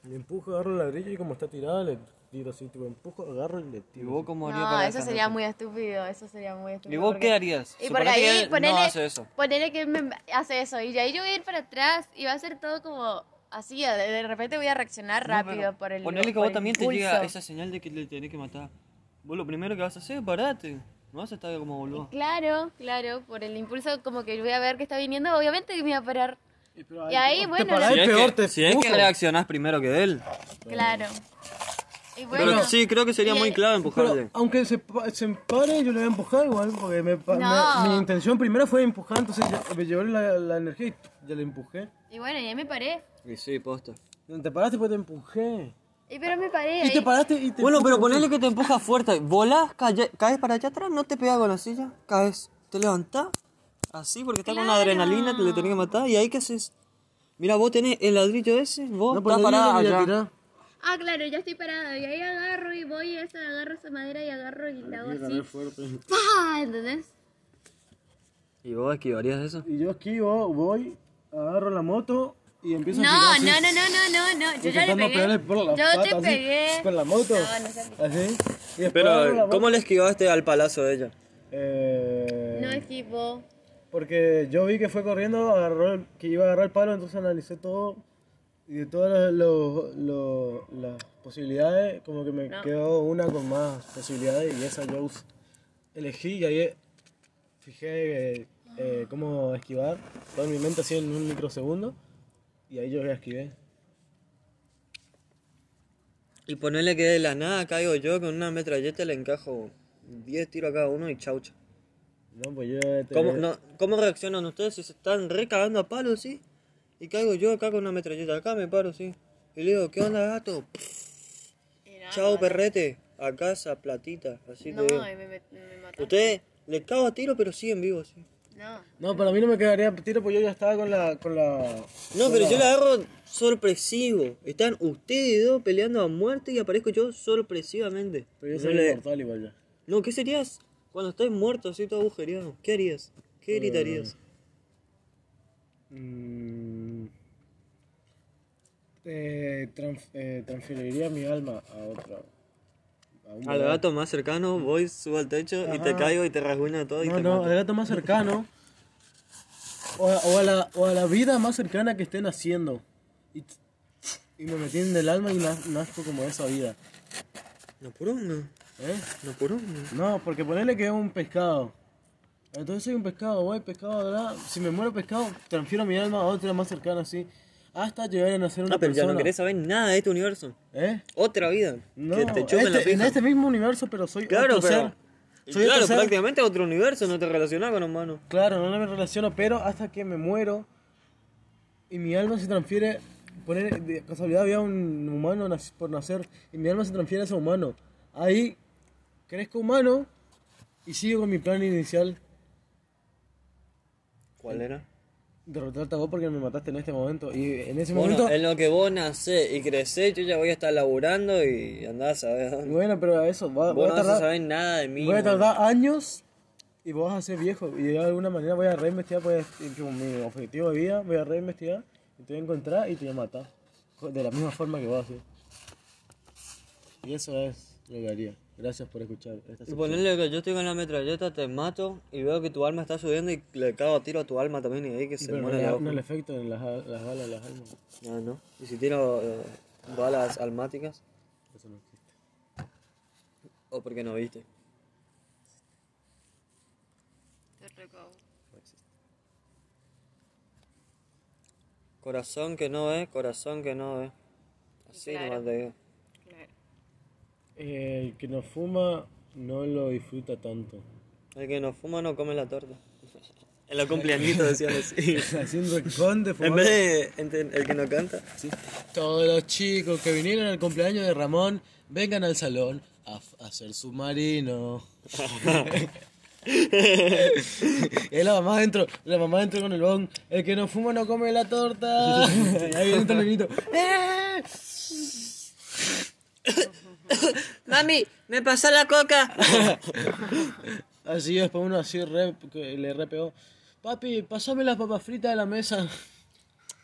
Le 0.04 0.16
empujo, 0.16 0.52
agarro 0.52 0.72
el 0.72 0.78
ladrillo 0.78 1.10
y 1.12 1.16
como 1.16 1.34
está 1.34 1.48
tirada 1.48 1.84
le 1.84 1.98
tiro 2.30 2.50
así, 2.50 2.66
tipo 2.68 2.86
empujo, 2.86 3.24
agarro 3.30 3.60
y 3.60 3.64
le 3.64 3.78
¿Y 3.78 3.80
tiro. 3.82 4.10
vos 4.10 4.24
cómo 4.24 4.48
harías 4.48 4.62
No, 4.62 4.66
para 4.70 4.88
eso 4.88 5.02
sería 5.02 5.28
muy 5.28 5.44
estúpido, 5.44 6.06
eso 6.06 6.26
sería 6.28 6.54
muy 6.56 6.72
estúpido. 6.72 6.94
¿Y 6.94 6.96
vos 6.98 7.12
porque- 7.12 7.26
qué 7.26 7.32
harías? 7.32 7.74
Y 7.80 7.88
porque 7.88 8.04
Suponete 8.04 8.10
ahí 8.10 8.20
que 8.22 8.40
él 8.42 8.48
ponele, 8.48 8.72
no 8.72 8.78
hace 8.78 9.04
eso. 9.04 9.26
ponele 9.36 9.72
que 9.72 9.80
él 9.82 9.88
me 9.88 10.10
hace 10.32 10.60
eso 10.62 10.80
y 10.80 10.96
ahí 10.98 11.12
yo 11.12 11.20
voy 11.22 11.30
a 11.30 11.34
ir 11.36 11.42
para 11.42 11.58
atrás 11.58 12.08
y 12.14 12.24
va 12.24 12.32
a 12.32 12.38
ser 12.38 12.58
todo 12.58 12.82
como 12.82 13.24
así, 13.50 13.82
de, 13.82 13.88
de 13.96 14.22
repente 14.26 14.56
voy 14.56 14.68
a 14.68 14.74
reaccionar 14.74 15.26
rápido 15.28 15.72
por 15.74 15.92
el 15.92 16.02
Ponele 16.04 16.28
que 16.28 16.34
por 16.34 16.44
vos 16.44 16.52
también 16.52 16.74
te 16.76 16.86
llega 16.88 17.22
esa 17.24 17.40
señal 17.42 17.70
de 17.72 17.80
que 17.80 17.90
le 17.90 18.06
tenés 18.06 18.30
que 18.30 18.38
matar. 18.38 18.70
Vos 19.24 19.36
lo 19.36 19.46
primero 19.46 19.76
que 19.76 19.82
vas 19.82 19.96
a 19.96 20.00
hacer 20.00 20.18
es 20.18 20.22
parate. 20.24 20.74
No 21.12 21.18
vas 21.20 21.32
a 21.32 21.34
estar 21.34 21.56
como 21.58 21.76
boludo. 21.78 22.08
Claro, 22.08 22.70
claro, 22.78 23.22
por 23.26 23.42
el 23.42 23.56
impulso 23.56 24.02
como 24.02 24.24
que 24.24 24.40
voy 24.40 24.50
a 24.52 24.60
ver 24.60 24.76
que 24.76 24.84
está 24.84 24.96
viniendo, 24.98 25.36
obviamente 25.36 25.72
que 25.74 25.78
me 25.82 25.90
voy 25.90 25.92
a 25.94 26.02
parar. 26.02 26.38
Y, 26.76 26.84
pero 26.84 27.10
Y 27.10 27.14
ahí, 27.16 27.40
te 27.40 27.46
bueno, 27.48 27.78
la- 27.78 27.90
y 27.90 27.94
Si 27.94 28.00
es, 28.00 28.08
peor 28.08 28.26
que, 28.30 28.32
te 28.42 28.48
si 28.48 28.64
es 28.64 28.76
que 28.76 28.90
reaccionás 28.90 29.46
primero 29.46 29.80
que 29.80 30.02
él. 30.04 30.22
Claro. 30.68 31.06
Y 32.16 32.26
Pero 32.26 32.44
bueno, 32.44 32.62
sí, 32.64 32.86
creo 32.86 33.06
que 33.06 33.14
sería 33.14 33.34
y 33.34 33.38
muy 33.38 33.50
clave 33.52 33.78
Pero 33.82 33.88
empujarle. 33.88 34.30
aunque 34.34 34.64
se, 34.64 34.80
se 35.12 35.28
pare, 35.28 35.78
yo 35.82 35.90
le 35.90 35.98
voy 36.00 36.02
a 36.02 36.06
empujar 36.06 36.44
igual, 36.46 36.70
porque 36.78 37.02
me, 37.02 37.16
No. 37.16 37.82
me- 37.82 37.88
mi 37.88 37.96
intención 37.96 38.36
primero 38.38 38.66
fue 38.66 38.82
empujar, 38.82 39.18
entonces 39.18 39.44
ya- 39.50 39.62
me 39.74 39.86
llevé 39.86 40.04
la, 40.04 40.38
la 40.38 40.56
energía 40.58 40.88
y 40.88 40.94
ya 41.28 41.34
le 41.34 41.42
empujé. 41.42 41.88
y 42.10 42.18
bueno, 42.18 42.38
y 42.38 42.46
ahí 42.46 42.54
me 42.54 42.66
paré. 42.66 43.02
Y 43.24 43.36
sí, 43.36 43.58
posta. 43.58 43.92
Te 44.42 44.50
paraste 44.50 44.76
pues 44.78 44.90
te 44.90 44.96
empujé. 44.96 45.74
Y 46.10 46.18
pero 46.18 46.36
me 46.36 46.50
paré. 46.50 46.86
Y 46.86 46.90
te 46.90 46.98
ahí. 46.98 47.04
paraste 47.04 47.34
y 47.34 47.52
te 47.52 47.62
Bueno, 47.62 47.80
pero 47.82 48.00
ponele 48.00 48.28
que 48.28 48.38
te 48.38 48.46
empujas 48.46 48.82
fuerte. 48.82 49.20
Volás, 49.20 49.72
cae- 49.74 50.10
caes 50.18 50.38
para 50.38 50.54
allá 50.54 50.68
atrás, 50.70 50.90
no 50.90 51.04
te 51.04 51.16
pegas 51.16 51.38
con 51.38 51.48
la 51.48 51.56
silla, 51.58 51.92
caes. 52.06 52.50
Te 52.68 52.78
levantás, 52.80 53.28
así, 53.92 54.24
porque 54.24 54.40
está 54.40 54.52
con 54.54 54.64
Claro. 54.64 54.80
adrenalina, 54.80 55.36
te 55.36 55.42
le 55.42 55.52
tenés 55.52 55.70
que 55.70 55.76
matar. 55.76 56.08
¿Y 56.08 56.16
ahí 56.16 56.28
qué 56.28 56.38
haces? 56.38 56.72
Mira, 57.38 57.56
vos 57.56 57.70
tenés 57.70 57.96
el 58.00 58.14
ladrillo 58.16 58.58
ese, 58.58 58.86
vos 58.86 59.14
No, 59.14 59.22
pues 59.22 59.36
estás 59.36 59.50
parada 59.50 59.74
a 59.74 59.78
allá. 59.78 59.98
tirar. 60.04 60.30
Ah, 60.82 60.96
claro, 60.98 61.26
ya 61.26 61.38
estoy 61.38 61.54
parada. 61.54 61.96
Y 61.98 62.04
ahí 62.04 62.20
agarro 62.20 62.72
y 62.74 62.84
voy, 62.84 63.16
esa, 63.16 63.38
agarro 63.38 63.74
esa 63.74 63.90
madera 63.90 64.24
y 64.24 64.30
agarro 64.30 64.68
y 64.68 64.82
la 64.82 65.00
hago 65.00 65.10
así. 65.10 65.42
¡Pah! 66.08 66.60
¿Entendés? 66.62 67.06
¿Y 68.64 68.74
vos 68.74 68.94
esquivarías 68.94 69.40
eso? 69.40 69.62
Y 69.66 69.78
yo 69.78 69.90
esquivo, 69.90 70.52
voy, 70.52 70.96
agarro 71.32 71.70
la 71.70 71.82
moto 71.82 72.34
y 72.62 72.74
empiezo 72.74 73.00
No, 73.02 73.08
a 73.08 73.38
no, 73.38 73.40
girar 73.40 73.62
no, 73.62 73.68
así. 73.68 73.74
no, 73.76 73.82
no, 73.90 74.34
no, 74.38 74.38
no. 74.56 74.62
Yo 74.62 74.70
ya 74.70 74.86
le 74.86 74.96
pegué. 74.96 75.14
pegarle 75.14 75.38
por 75.38 75.56
la 75.58 75.74
Yo 75.76 75.84
pata, 75.84 76.02
te 76.02 76.14
así, 76.14 76.22
pegué. 76.24 76.66
Con 76.82 76.96
la 76.96 77.04
moto. 77.04 77.34
No, 77.34 77.58
no 77.60 77.68
sé. 77.68 78.26
Así. 78.26 78.36
Y 78.82 78.88
Pero. 78.90 79.48
¿cómo 79.50 79.70
le 79.70 79.78
esquivaste 79.78 80.28
al 80.28 80.44
palazo 80.44 80.82
de 80.82 80.94
ella? 80.94 81.10
Eh, 81.52 82.58
No 82.62 82.70
equipo. 82.72 83.42
Porque 83.90 84.46
yo 84.50 84.66
vi 84.66 84.78
que 84.78 84.88
fue 84.88 85.02
corriendo, 85.02 85.50
agarró 85.50 85.94
el- 85.94 86.06
que 86.18 86.28
iba 86.28 86.44
a 86.44 86.46
agarrar 86.46 86.66
el 86.66 86.70
palo, 86.70 86.92
entonces 86.94 87.16
analicé 87.16 87.56
todo. 87.56 87.96
Y 88.68 88.74
de 88.74 88.86
todas 88.86 89.32
los- 89.32 89.96
los- 89.96 89.96
los- 89.96 90.70
las 90.80 91.04
posibilidades, 91.24 92.00
como 92.02 92.24
que 92.24 92.30
me 92.30 92.48
No. 92.48 92.62
quedó 92.62 93.00
una 93.00 93.26
con 93.26 93.48
más 93.48 93.84
posibilidades 93.86 94.54
y 94.56 94.64
esa 94.64 94.84
yo 94.84 95.08
elegí 95.96 96.34
y 96.38 96.44
ahí 96.44 96.70
fijé 97.58 98.32
eh, 98.42 98.46
eh, 98.76 99.06
cómo 99.10 99.54
esquivar. 99.56 99.98
Todo 100.36 100.44
en 100.44 100.52
mi 100.52 100.58
mente 100.58 100.82
así 100.82 100.96
en 100.96 101.10
un 101.12 101.26
microsegundo. 101.26 101.94
Y 102.70 102.78
ahí 102.78 102.90
yo 102.90 103.04
ya 103.04 103.12
esquivé. 103.14 103.50
Y 106.46 106.56
ponerle 106.56 106.96
que 106.96 107.02
de 107.04 107.18
la 107.18 107.34
nada 107.34 107.66
caigo 107.66 107.94
yo 107.96 108.20
con 108.20 108.34
una 108.34 108.50
metralleta 108.50 109.04
le 109.04 109.14
encajo 109.14 109.70
10 110.24 110.48
tiros 110.50 110.70
a 110.70 110.74
cada 110.74 110.88
uno 110.88 111.08
y 111.10 111.16
chaucha. 111.16 111.52
No, 112.34 112.54
pues 112.54 112.68
yo... 112.68 112.78
este- 112.78 113.14
¿Cómo, 113.14 113.34
no, 113.36 113.58
¿Cómo 113.78 113.96
reaccionan 113.96 114.44
ustedes 114.46 114.74
si 114.74 114.82
se 114.82 114.92
están 114.92 115.28
recagando 115.30 115.78
a 115.80 115.88
palos, 115.88 116.20
sí? 116.20 116.40
Y 116.98 117.08
caigo 117.08 117.34
yo 117.34 117.52
acá 117.52 117.70
con 117.70 117.80
una 117.80 117.92
metralleta, 117.92 118.36
acá 118.36 118.54
me 118.54 118.68
paro, 118.68 118.92
sí. 118.92 119.14
Y 119.56 119.62
le 119.62 119.72
digo, 119.72 119.90
¿qué 119.90 120.02
onda, 120.02 120.26
gato? 120.26 120.64
Chao, 122.10 122.38
perrete. 122.38 122.98
A 123.18 123.36
casa, 123.36 123.80
platita, 123.82 124.40
así 124.50 124.72
No, 124.72 124.86
te 124.86 124.92
digo. 124.94 125.04
me, 125.04 125.14
me, 125.16 125.40
me 125.52 125.76
mató. 125.82 126.02
Ustedes 126.02 126.40
le 126.66 126.82
cago 126.84 127.06
a 127.06 127.14
tiro, 127.14 127.36
pero 127.36 127.52
siguen 127.52 127.80
vivos, 127.82 128.08
sí. 128.14 128.24
No. 128.60 128.78
No, 128.98 129.16
para 129.16 129.32
mí 129.32 129.40
no 129.40 129.46
me 129.46 129.56
quedaría 129.56 129.90
tiro, 129.96 130.22
pues 130.22 130.34
yo 130.34 130.40
ya 130.42 130.50
estaba 130.50 130.76
con 130.76 130.90
la... 130.90 131.16
Con 131.18 131.34
la 131.34 131.82
No, 132.14 132.30
pero 132.30 132.44
yo 132.50 132.58
le 132.58 132.64
agarro 132.64 133.04
sorpresivo. 133.24 134.36
Están 134.44 134.76
ustedes 134.80 135.46
dos 135.46 135.62
peleando 135.62 136.02
a 136.02 136.08
muerte 136.08 136.52
y 136.52 136.58
aparezco 136.58 136.90
yo 136.90 137.10
sorpresivamente. 137.10 138.26
Pero 138.38 138.52
yo 138.52 138.58
No 138.58 138.62
soy 138.64 138.74
le- 138.74 138.90
inmortal 138.90 139.20
igual 139.20 139.42
ya. 139.44 139.54
No, 139.86 140.02
¿qué 140.02 140.12
serías 140.12 140.60
cuando 140.92 141.08
estés 141.10 141.30
muerto 141.30 141.70
así 141.70 141.86
todo 141.86 142.00
agujereado? 142.00 142.54
¿Qué 142.62 142.74
harías? 142.74 143.12
¿Qué 143.40 143.54
gritarías? 143.54 144.18
Mm, 145.88 147.06
eh, 149.06 149.68
trans- 149.74 150.10
eh, 150.12 150.42
transferiría 150.46 151.08
mi 151.08 151.24
alma 151.24 151.62
a 151.72 151.84
otra. 151.84 152.18
Al 153.46 153.58
gato 153.60 153.92
más 153.92 154.08
cercano, 154.08 154.58
voy, 154.58 154.88
subo 154.88 155.18
al 155.18 155.28
techo 155.28 155.72
y 155.74 155.78
te 155.78 155.94
caigo 155.96 156.24
y 156.24 156.30
te 156.30 156.40
rasguño 156.40 156.86
todo 156.86 157.04
y 157.04 157.08
No, 157.08 157.16
te 157.16 157.22
no, 157.22 157.36
mato. 157.38 157.44
al 157.50 157.54
gato 157.56 157.74
más 157.74 157.88
cercano. 157.88 158.46
O 159.98 160.08
a, 160.10 160.16
o 160.18 160.38
a 160.38 160.42
la, 160.42 160.68
o 160.74 160.86
a 160.86 160.94
la 160.94 161.06
vida 161.06 161.38
más 161.38 161.56
cercana 161.56 161.96
que 161.96 162.02
estén 162.04 162.26
haciendo. 162.26 162.80
Y, 163.34 163.40
y 164.38 164.44
me 164.46 164.56
metí 164.56 164.78
en 164.80 164.96
el 164.96 165.08
alma 165.08 165.32
y 165.32 165.38
naz- 165.38 165.66
nazco 165.66 166.02
como 166.02 166.22
esa 166.24 166.46
vida. 166.46 166.74
No 167.80 167.90
por 167.90 168.08
uno, 168.08 168.34
¿Eh? 168.80 169.00
no 169.22 169.32
por 169.32 169.52
uno. 169.52 169.62
No, 169.92 170.20
porque 170.24 170.44
ponerle 170.44 170.76
que 170.76 170.86
es 170.86 170.90
un 170.90 171.10
pescado. 171.10 171.72
Entonces 172.52 172.82
soy 172.84 172.94
un 172.94 173.02
pescado, 173.02 173.42
voy 173.42 173.60
pescado, 173.60 174.04
¿verdad? 174.04 174.34
Si 174.48 174.58
me 174.60 174.70
muero 174.70 174.92
pescado, 174.92 175.28
transfiero 175.48 175.84
mi 175.84 175.96
alma 175.96 176.20
a 176.20 176.24
otra 176.26 176.52
más 176.52 176.68
cercana 176.68 177.02
así. 177.02 177.26
Hasta 177.72 178.06
llegar 178.06 178.32
a 178.32 178.38
nacer 178.38 178.64
una 178.64 178.74
No, 178.74 178.80
pero 178.80 178.92
ya 178.92 178.96
persona. 178.96 179.12
no 179.12 179.18
querés 179.18 179.36
saber 179.36 179.54
nada 179.54 179.88
de 179.88 179.98
este 179.98 180.10
universo. 180.10 180.56
¿Eh? 180.72 181.00
Otra 181.14 181.48
vida. 181.50 181.76
No, 181.96 182.16
que 182.16 182.24
te 182.26 182.40
este- 182.40 182.70
la 182.70 182.80
en 182.82 183.00
este 183.00 183.22
mismo 183.22 183.46
universo, 183.46 183.86
pero 183.86 184.06
soy 184.06 184.26
Claro, 184.26 184.56
otro 184.56 184.68
pero... 184.68 184.82
ser. 184.82 184.94
Soy 185.52 185.64
claro, 185.64 185.76
otro 185.76 185.86
ser. 185.88 185.96
prácticamente 185.96 186.42
otro 186.42 186.64
universo, 186.64 187.06
no 187.06 187.18
te 187.18 187.26
relacionas 187.28 187.70
con 187.70 187.82
humanos. 187.82 188.20
Claro, 188.28 188.58
no 188.58 188.78
me 188.78 188.86
relaciono, 188.86 189.34
pero 189.34 189.58
hasta 189.58 189.90
que 189.90 190.04
me 190.04 190.16
muero 190.16 190.66
y 191.88 191.98
mi 191.98 192.14
alma 192.14 192.38
se 192.38 192.46
transfiere, 192.46 193.00
poner, 193.46 193.82
de 193.82 194.02
casualidad 194.02 194.42
había 194.42 194.60
un 194.60 195.08
humano 195.08 195.48
por 195.78 195.90
nacer 195.90 196.28
y 196.52 196.58
mi 196.58 196.68
alma 196.68 196.84
se 196.84 196.92
transfiere 196.92 197.22
a 197.22 197.24
ese 197.24 197.34
humano. 197.34 197.74
Ahí 198.12 198.56
crezco 199.28 199.58
humano 199.60 200.06
y 200.86 200.94
sigo 200.94 201.20
con 201.20 201.30
mi 201.30 201.38
plan 201.38 201.62
inicial. 201.62 202.16
¿Cuál 204.38 204.60
era? 204.60 204.84
Derrotarte 205.52 205.96
a 205.96 205.98
vos 205.98 206.08
porque 206.08 206.30
me 206.30 206.38
mataste 206.38 206.70
en 206.70 206.76
este 206.76 206.92
momento. 206.92 207.34
Y 207.34 207.62
en 207.62 207.78
ese 207.80 207.92
Bueno, 207.92 208.12
momento... 208.12 208.32
en 208.34 208.42
lo 208.44 208.54
que 208.54 208.68
vos 208.68 208.90
nacés 208.92 209.52
y 209.52 209.60
crecés, 209.62 210.14
yo 210.14 210.22
ya 210.22 210.36
voy 210.36 210.50
a 210.50 210.52
estar 210.52 210.72
laburando 210.72 211.42
y 211.44 211.84
andás 211.86 212.22
a 212.22 212.32
ver 212.32 212.50
dónde. 212.52 212.70
Bueno, 212.70 213.00
pero 213.00 213.18
a 213.20 213.28
eso, 213.28 213.52
va- 213.52 213.72
Vos 213.72 213.86
a 213.86 213.88
no 213.88 213.94
vas 213.94 214.00
a 214.00 214.02
tardar, 214.04 214.20
saber 214.20 214.40
nada 214.42 214.78
de 214.78 214.88
mí. 214.88 215.04
voy 215.04 215.14
a 215.14 215.16
man. 215.16 215.24
tardar 215.24 215.56
años 215.62 216.22
y 216.84 216.92
vos 216.92 217.10
vas 217.10 217.18
a 217.18 217.22
ser 217.22 217.38
viejo. 217.38 217.68
Y 217.76 217.82
de 217.82 217.98
alguna 217.98 218.30
manera 218.30 218.54
voy 218.54 218.68
a 218.68 218.76
reinvestigar, 218.76 219.22
pues, 219.24 219.44
como 219.76 219.90
mi 219.90 220.20
objetivo 220.22 220.70
de 220.70 220.78
vida, 220.78 221.00
voy 221.02 221.16
a 221.16 221.24
reinvestigar 221.24 221.82
y 222.18 222.22
te 222.22 222.32
voy 222.34 222.40
a 222.40 222.44
encontrar 222.44 222.90
y 222.90 222.94
te 222.94 223.06
voy 223.06 223.12
a 223.12 223.16
matar. 223.16 223.50
De 224.02 224.22
la 224.22 224.30
misma 224.30 224.50
forma 224.52 224.78
que 224.78 224.86
vos 224.86 225.04
así. 225.04 225.20
Y 227.06 227.14
eso 227.14 227.36
es 227.40 227.76
lo 227.88 227.96
que 227.98 228.08
haría. 228.08 228.34
Gracias 228.60 228.88
por 228.90 229.00
escuchar 229.00 229.34
esta 229.36 229.52
Y 229.52 229.56
sección. 229.56 229.78
ponerle 229.78 230.16
que 230.16 230.30
yo 230.30 230.38
estoy 230.38 230.52
con 230.52 230.64
la 230.64 230.74
metralleta, 230.74 231.32
te 231.32 231.48
mato 231.48 231.98
y 232.12 232.22
veo 232.22 232.40
que 232.42 232.50
tu 232.50 232.66
alma 232.66 232.82
está 232.82 232.98
subiendo 232.98 233.30
y 233.30 233.42
le 233.54 233.74
cago 233.74 233.96
a 233.96 234.02
tiro 234.02 234.20
a 234.20 234.24
tu 234.24 234.38
alma 234.38 234.60
también 234.60 234.84
y 234.86 234.94
ahí 234.96 235.08
que 235.08 235.16
se 235.16 235.32
no, 235.32 235.38
muere 235.42 235.62
la 235.62 235.70
no 235.70 235.76
hoja. 235.76 235.88
el 235.90 235.98
efecto 235.98 236.34
en 236.38 236.50
las, 236.50 236.60
al- 236.60 236.90
las 236.90 237.02
balas, 237.04 237.28
las 237.28 237.44
almas. 237.46 237.76
Ah, 238.06 238.20
no. 238.22 238.38
Y 238.60 238.66
si 238.66 238.76
tiro 238.76 239.22
eh, 239.22 239.42
balas 239.96 240.36
almáticas, 240.38 241.00
Eso 241.56 241.68
no 241.70 241.76
existe. 241.76 242.70
o 243.70 243.80
porque 243.80 244.04
no 244.04 244.14
viste. 244.14 244.42
Corazón 252.00 252.56
que 252.56 252.68
no 252.68 252.86
ve, 252.86 253.08
corazón 253.12 253.62
que 253.62 253.74
no 253.74 253.98
ve. 253.98 254.12
Así 254.90 255.12
nomás 255.14 255.44
te 255.44 255.56
digo. 255.56 255.72
Eh, 257.62 258.06
el 258.06 258.16
que 258.16 258.26
no 258.26 258.40
fuma 258.40 259.04
no 259.34 259.66
lo 259.66 259.90
disfruta 259.90 260.34
tanto. 260.38 260.78
El 261.36 261.46
que 261.46 261.60
no 261.60 261.74
fuma 261.74 262.00
no 262.00 262.16
come 262.16 262.34
la 262.34 262.48
torta. 262.48 262.74
En 263.68 263.76
los 263.76 263.86
cumpleañitos 263.94 264.48
decían 264.48 264.72
así. 264.72 265.16
Haciendo 265.36 265.76
el 265.76 265.92
conde 265.94 266.34
En 266.40 266.54
vez 266.56 267.14
de 267.16 267.40
el 267.40 267.64
que 267.64 267.74
no 267.74 267.88
canta. 267.88 268.20
Todos 268.92 269.26
los 269.28 269.46
chicos 269.46 270.00
que 270.00 270.10
vinieron 270.12 270.46
al 270.46 270.58
cumpleaños 270.58 271.06
de 271.06 271.14
Ramón, 271.14 271.62
vengan 271.88 272.24
al 272.24 272.34
salón 272.34 272.82
a 273.04 273.20
a 273.38 273.46
hacer 273.46 273.72
submarino. 273.72 274.84
y 278.10 278.22
la 278.24 278.32
mamá 278.32 278.56
adentro, 278.56 278.86
la 279.04 279.18
mamá 279.18 279.38
adentro 279.38 279.60
con 279.60 279.72
el 279.72 279.80
bon. 279.80 280.10
El 280.30 280.44
que 280.44 280.56
no 280.56 280.66
fuma 280.66 280.92
no 280.92 281.06
come 281.06 281.30
la 281.30 281.44
torta. 281.48 282.26
Y 282.26 282.74
ahí 282.74 282.88
viene 282.88 283.12
el 283.12 283.18
niñito. 283.18 283.48
Mami, 287.66 288.06
me 288.28 288.42
pasa 288.42 288.70
la 288.70 288.86
coca. 288.86 289.34
Así 291.04 291.34
después 291.36 291.64
uno 291.64 291.76
así 291.78 292.04
re, 292.04 292.34
que 292.52 292.76
le 292.76 292.92
re 292.92 293.06
pegó. 293.06 293.32
Papi, 293.82 294.22
pasame 294.22 294.62
las 294.62 294.76
papas 294.76 295.02
fritas 295.02 295.32
de 295.32 295.36
la 295.36 295.46
mesa. 295.46 295.88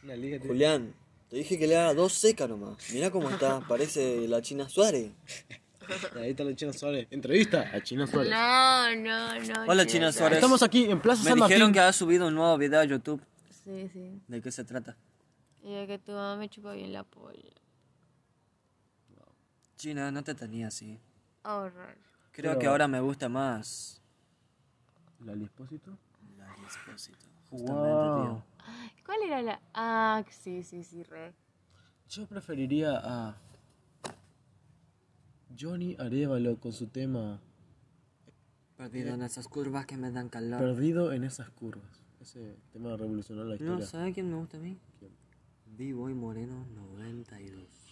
Una 0.03 0.17
liga, 0.17 0.39
tío. 0.39 0.49
Julián, 0.49 0.95
Te 1.29 1.37
dije 1.37 1.59
que 1.59 1.67
le 1.67 1.77
haga 1.77 1.95
dos 1.95 2.13
secas 2.15 2.49
nomás. 2.49 2.77
Mirá 2.93 3.11
cómo 3.11 3.31
está, 3.31 3.61
parece 3.69 4.27
la 4.27 4.41
China 4.43 4.69
Suárez. 4.69 5.13
Ahí 6.17 6.31
está 6.31 6.43
la 6.43 6.57
China 6.57 6.73
Suárez. 6.73 7.07
Entrevista 7.11 7.71
a 7.73 7.81
China 7.83 8.07
Suárez. 8.07 8.33
No, 8.33 8.97
no, 8.97 9.39
no. 9.41 9.71
Hola 9.71 9.87
China. 9.87 10.11
Suárez. 10.11 10.39
Estamos 10.39 10.63
aquí 10.63 10.85
en 10.91 11.01
Plaza 11.01 11.23
Me 11.23 11.31
San 11.31 11.39
dijeron 11.39 11.61
Martín. 11.69 11.73
que 11.75 11.81
has 11.81 11.95
subido 11.95 12.27
un 12.27 12.35
nuevo 12.35 12.57
video 12.59 12.81
a 12.81 12.85
YouTube. 12.85 13.23
Sí, 13.65 13.89
sí. 13.93 14.21
¿De 14.27 14.41
qué 14.41 14.51
se 14.51 14.65
trata? 14.65 14.97
Y 15.63 15.73
de 15.73 15.87
que 15.87 15.99
tu 15.99 16.13
mamá 16.13 16.37
me 16.37 16.49
chupa 16.49 16.73
bien 16.73 16.93
la 16.93 17.05
polla. 17.05 17.53
China, 19.77 20.11
no 20.11 20.23
te 20.25 20.35
tenía 20.35 20.69
así. 20.69 20.99
Horror. 21.45 21.97
Creo 22.33 22.53
Pero- 22.53 22.59
que 22.59 22.67
ahora 22.67 22.89
me 22.89 23.01
gusta 23.01 23.29
más 23.29 24.01
¿La 25.21 25.35
Lispósito? 25.35 25.97
la 26.37 26.47
Despósito. 26.63 27.27
Justamente, 27.51 27.89
Wow. 27.91 28.23
tío. 28.25 28.45
¿Cuál 29.05 29.23
era 29.25 29.43
la...? 29.43 29.61
Ah, 29.73 30.25
sí, 30.29 30.63
sí, 30.65 30.83
sí, 30.85 31.03
re. 31.05 31.33
Yo 32.09 32.27
preferiría 32.27 33.01
a 33.03 33.37
Johnny 35.59 35.97
Arevalo 35.99 36.59
con 36.59 36.73
su 36.73 36.89
tema 36.89 37.41
Perdido 38.77 39.15
en 39.15 39.23
esas 39.23 39.49
curvas 39.49 39.87
que 39.87 39.97
me 39.97 40.11
dan 40.11 40.29
calor. 40.29 40.59
Perdido 40.61 41.13
en 41.13 41.25
esas 41.25 41.49
curvas. 41.51 42.03
Ese 42.21 42.57
tema 42.73 42.95
revolucionó 42.97 43.43
la 43.45 43.51
No, 43.51 43.55
historia. 43.55 43.87
¿sabes 43.87 44.13
quién 44.15 44.29
me 44.29 44.37
gusta 44.37 44.59
a 44.59 44.61
mí? 44.61 44.79
B-Boy 45.67 46.13
Moreno 46.15 46.67
92. 46.75 47.86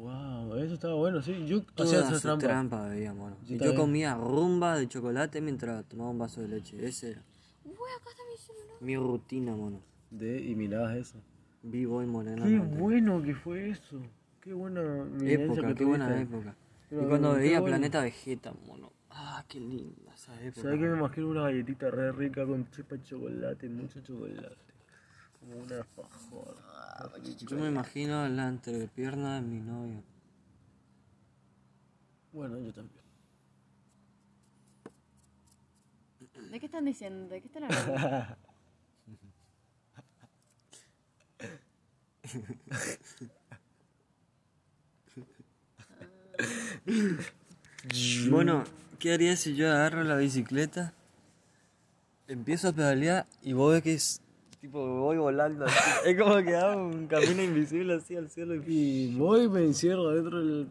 Wow, 0.00 0.56
eso 0.56 0.74
estaba 0.74 0.94
bueno, 0.94 1.20
sí. 1.22 1.46
Yo 1.46 1.58
hacía 1.58 1.74
Toda 1.74 1.98
esa 2.00 2.14
su 2.14 2.20
trampa. 2.22 2.46
trampa 2.46 2.88
veía, 2.88 3.12
mono. 3.14 3.36
Yo 3.46 3.72
Y 3.72 3.74
comía 3.74 4.14
rumba 4.14 4.76
de 4.78 4.88
chocolate 4.88 5.40
mientras 5.40 5.84
tomaba 5.86 6.10
un 6.10 6.18
vaso 6.18 6.40
de 6.40 6.48
leche. 6.48 6.84
Ese 6.86 7.12
era 7.12 7.22
Uy, 7.64 7.72
acá 8.00 8.10
está 8.10 8.22
mi 8.30 8.36
celular. 8.38 8.76
mi 8.80 8.96
rutina, 8.96 9.54
mono. 9.54 9.80
De, 10.10 10.40
y 10.42 10.54
mirabas 10.54 10.96
eso. 10.96 11.18
B-Boy 11.62 12.06
Moreno 12.06 12.44
Qué 12.44 12.50
92. 12.52 12.78
bueno 12.80 13.22
que 13.22 13.34
fue 13.34 13.70
eso. 13.70 14.00
Qué 14.40 14.52
buena 14.54 14.80
Época, 15.22 15.66
que 15.68 15.74
qué 15.74 15.84
buena 15.84 16.20
época. 16.20 16.54
Pero, 16.88 17.02
y 17.02 17.06
cuando 17.06 17.34
veía 17.34 17.60
bueno. 17.60 17.76
Planeta 17.76 18.00
Vegeta, 18.02 18.52
mono. 18.66 18.90
Ah, 19.10 19.44
qué 19.48 19.60
linda 19.60 20.12
esa 20.14 20.34
época. 20.42 20.62
¿Sabes 20.62 20.78
que 20.80 20.86
me 20.86 20.96
imagino 20.96 21.28
una 21.28 21.42
galletita 21.42 21.90
re 21.90 22.10
rica 22.12 22.46
con 22.46 22.68
chepa 22.70 22.96
de 22.96 23.02
chocolate, 23.02 23.68
mucho 23.68 24.00
chocolate? 24.00 24.56
Como 25.40 25.56
una 25.56 25.76
alfajor. 25.78 26.56
Yo 27.40 27.56
me 27.56 27.68
imagino 27.68 28.28
la 28.28 28.48
entrepierna 28.48 29.36
de 29.36 29.40
mi 29.40 29.60
novio. 29.60 30.02
Bueno, 32.32 32.58
yo 32.60 32.72
también. 32.72 33.00
¿De 36.50 36.60
qué 36.60 36.66
están 36.66 36.84
diciendo? 36.84 37.28
¿De 37.28 37.40
qué 37.40 37.46
están 37.46 37.64
hablando? 37.64 38.36
Bueno, 48.30 48.64
¿qué 48.98 49.12
harías 49.12 49.40
si 49.40 49.54
yo 49.56 49.70
agarro 49.70 50.04
la 50.04 50.16
bicicleta, 50.16 50.92
empiezo 52.28 52.68
a 52.68 52.72
pedalear 52.72 53.26
y 53.42 53.52
vos 53.52 53.72
ves 53.72 53.82
que 53.82 53.94
es 53.94 54.22
tipo 54.60 54.86
voy 54.86 55.16
volando? 55.16 55.64
así? 55.64 55.74
es 56.06 56.18
como 56.18 56.36
que 56.42 56.54
hago 56.54 56.82
un 56.82 57.06
camino 57.06 57.42
invisible 57.42 57.94
así 57.94 58.16
al 58.16 58.30
cielo 58.30 58.54
y... 58.54 58.62
Y 58.66 59.14
voy 59.16 59.44
y 59.44 59.48
me 59.48 59.64
encierro 59.64 60.10
dentro 60.10 60.38
del, 60.38 60.68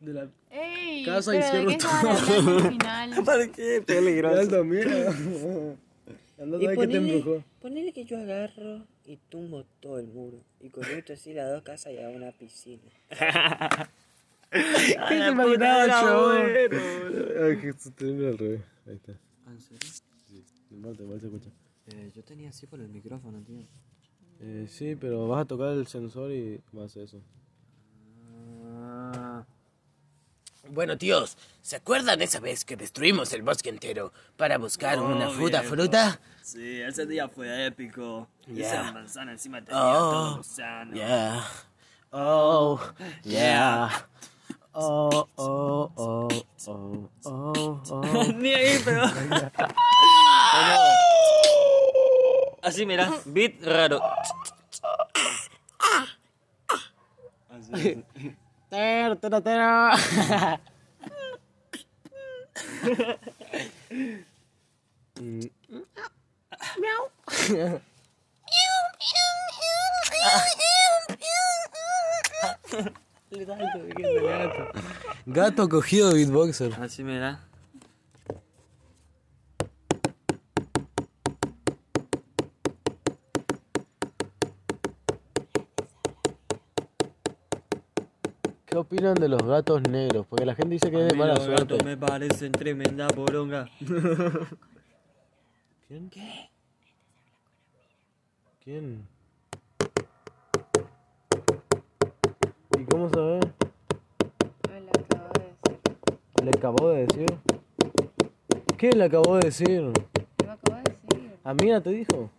de 0.00 0.12
la... 0.12 0.28
¡Ey! 0.50 1.04
Casa 1.04 1.34
y 1.36 1.40
pero 1.40 1.70
¿de 1.70 1.78
cierro 1.80 2.58
al 2.58 2.68
final? 2.70 3.24
¿Para 3.24 3.48
qué? 3.48 3.82
Peligroso. 3.86 4.40
Alto, 4.40 4.64
mira. 4.64 5.12
A 6.40 6.44
ver 6.44 6.78
qué 6.78 6.86
te 6.86 6.96
embrujó. 6.96 7.42
ponele 7.60 7.92
que 7.92 8.04
yo 8.04 8.16
agarro 8.16 8.86
y 9.04 9.16
tumbo 9.28 9.64
todo 9.80 9.98
el 9.98 10.06
muro 10.06 10.38
y 10.60 10.70
conecto 10.70 11.12
así 11.12 11.32
las 11.32 11.50
dos 11.50 11.62
casas 11.62 11.92
y 11.92 11.98
hago 11.98 12.14
una 12.14 12.30
piscina. 12.30 12.82
¿Qué 14.50 14.96
te 15.08 15.28
imaginaba, 15.28 15.86
chabón? 15.88 16.46
Ay, 16.46 17.58
que 17.60 17.68
esto 17.70 17.90
termina 17.90 18.28
al 18.28 18.38
revés. 18.38 18.60
Ahí 18.86 18.94
está. 18.94 19.12
¿En 19.48 19.60
serio? 19.60 19.78
Igual, 20.70 20.96
igual 21.00 21.20
se 21.20 21.26
escucha. 21.26 21.50
Eh, 21.92 22.10
yo 22.14 22.22
tenía 22.22 22.50
así 22.50 22.66
por 22.66 22.80
el 22.80 22.88
micrófono, 22.88 23.40
tío. 23.42 23.62
Eh, 24.40 24.66
sí, 24.68 24.94
pero 24.94 25.26
vas 25.28 25.42
a 25.42 25.44
tocar 25.46 25.68
el 25.70 25.86
sensor 25.86 26.30
y 26.30 26.60
vas 26.72 26.82
a 26.82 26.86
hacer 26.86 27.02
eso. 27.04 27.20
Ah, 28.80 29.44
Bueno, 30.70 30.98
tíos, 30.98 31.36
¿se 31.62 31.76
acuerdan 31.76 32.20
esa 32.20 32.40
vez 32.40 32.64
que 32.64 32.76
destruimos 32.76 33.32
el 33.32 33.42
bosque 33.42 33.70
entero 33.70 34.12
para 34.36 34.58
buscar 34.58 35.00
una 35.00 35.30
fruta 35.30 35.62
fruta? 35.62 36.20
sí, 36.42 36.80
ese 36.82 37.06
día 37.06 37.28
fue 37.28 37.66
épico. 37.66 38.28
Ya. 38.46 38.66
Esa 38.82 38.92
manzana 38.92 39.32
encima 39.32 39.64
tenía 39.64 39.80
Oh, 39.82 40.10
todo 40.10 40.36
gusano. 40.38 40.94
Yeah. 40.94 41.44
Oh, 42.12 42.80
yeah. 43.24 43.90
Oh, 44.80 45.26
oh, 45.34 45.90
oh, 45.96 46.28
oh, 46.66 47.10
oh, 47.24 47.82
oh. 47.90 48.32
Ni 48.36 48.54
ahí, 48.54 48.78
pero. 48.84 49.02
Así, 52.62 52.84
mira, 52.86 53.10
beat 53.24 53.62
raro. 53.62 54.00
Así. 57.50 58.04
Tero, 58.70 59.16
tero, 59.16 59.42
tero. 59.42 59.90
Gato 75.26 75.68
cogido 75.68 76.10
de 76.10 76.14
beatboxer. 76.16 76.72
Así, 76.80 77.02
mira. 77.04 77.47
¿Qué 88.78 88.82
opinan 88.82 89.14
de 89.14 89.28
los 89.28 89.42
gatos 89.42 89.82
negros? 89.90 90.24
Porque 90.28 90.46
la 90.46 90.54
gente 90.54 90.74
dice 90.74 90.88
que 90.88 91.00
es 91.00 91.08
de 91.08 91.18
mala 91.18 91.34
Los 91.34 91.42
suerte. 91.46 91.62
gatos 91.74 91.84
me 91.84 91.96
parecen 91.96 92.52
tremenda 92.52 93.08
poronga. 93.08 93.68
¿Quién? 95.88 96.08
¿Qué? 96.08 96.48
¿Quién? 98.62 99.08
¿Y 102.78 102.84
cómo 102.84 103.10
sabe? 103.10 103.40
Me 104.70 104.80
lo 104.80 104.90
acabo 105.00 105.30
de 105.30 105.40
decir. 105.40 106.06
¿Le 106.44 106.50
acabó 106.50 106.88
de 106.90 107.00
decir? 107.00 107.26
¿Qué 108.76 108.90
le 108.92 109.04
acabó 109.04 109.34
de 109.38 109.40
decir? 109.40 109.80
Lo 109.82 110.52
acabo 110.52 110.76
de 110.76 110.82
decir. 110.84 111.32
Amiga 111.42 111.80
te 111.80 111.90
dijo. 111.90 112.30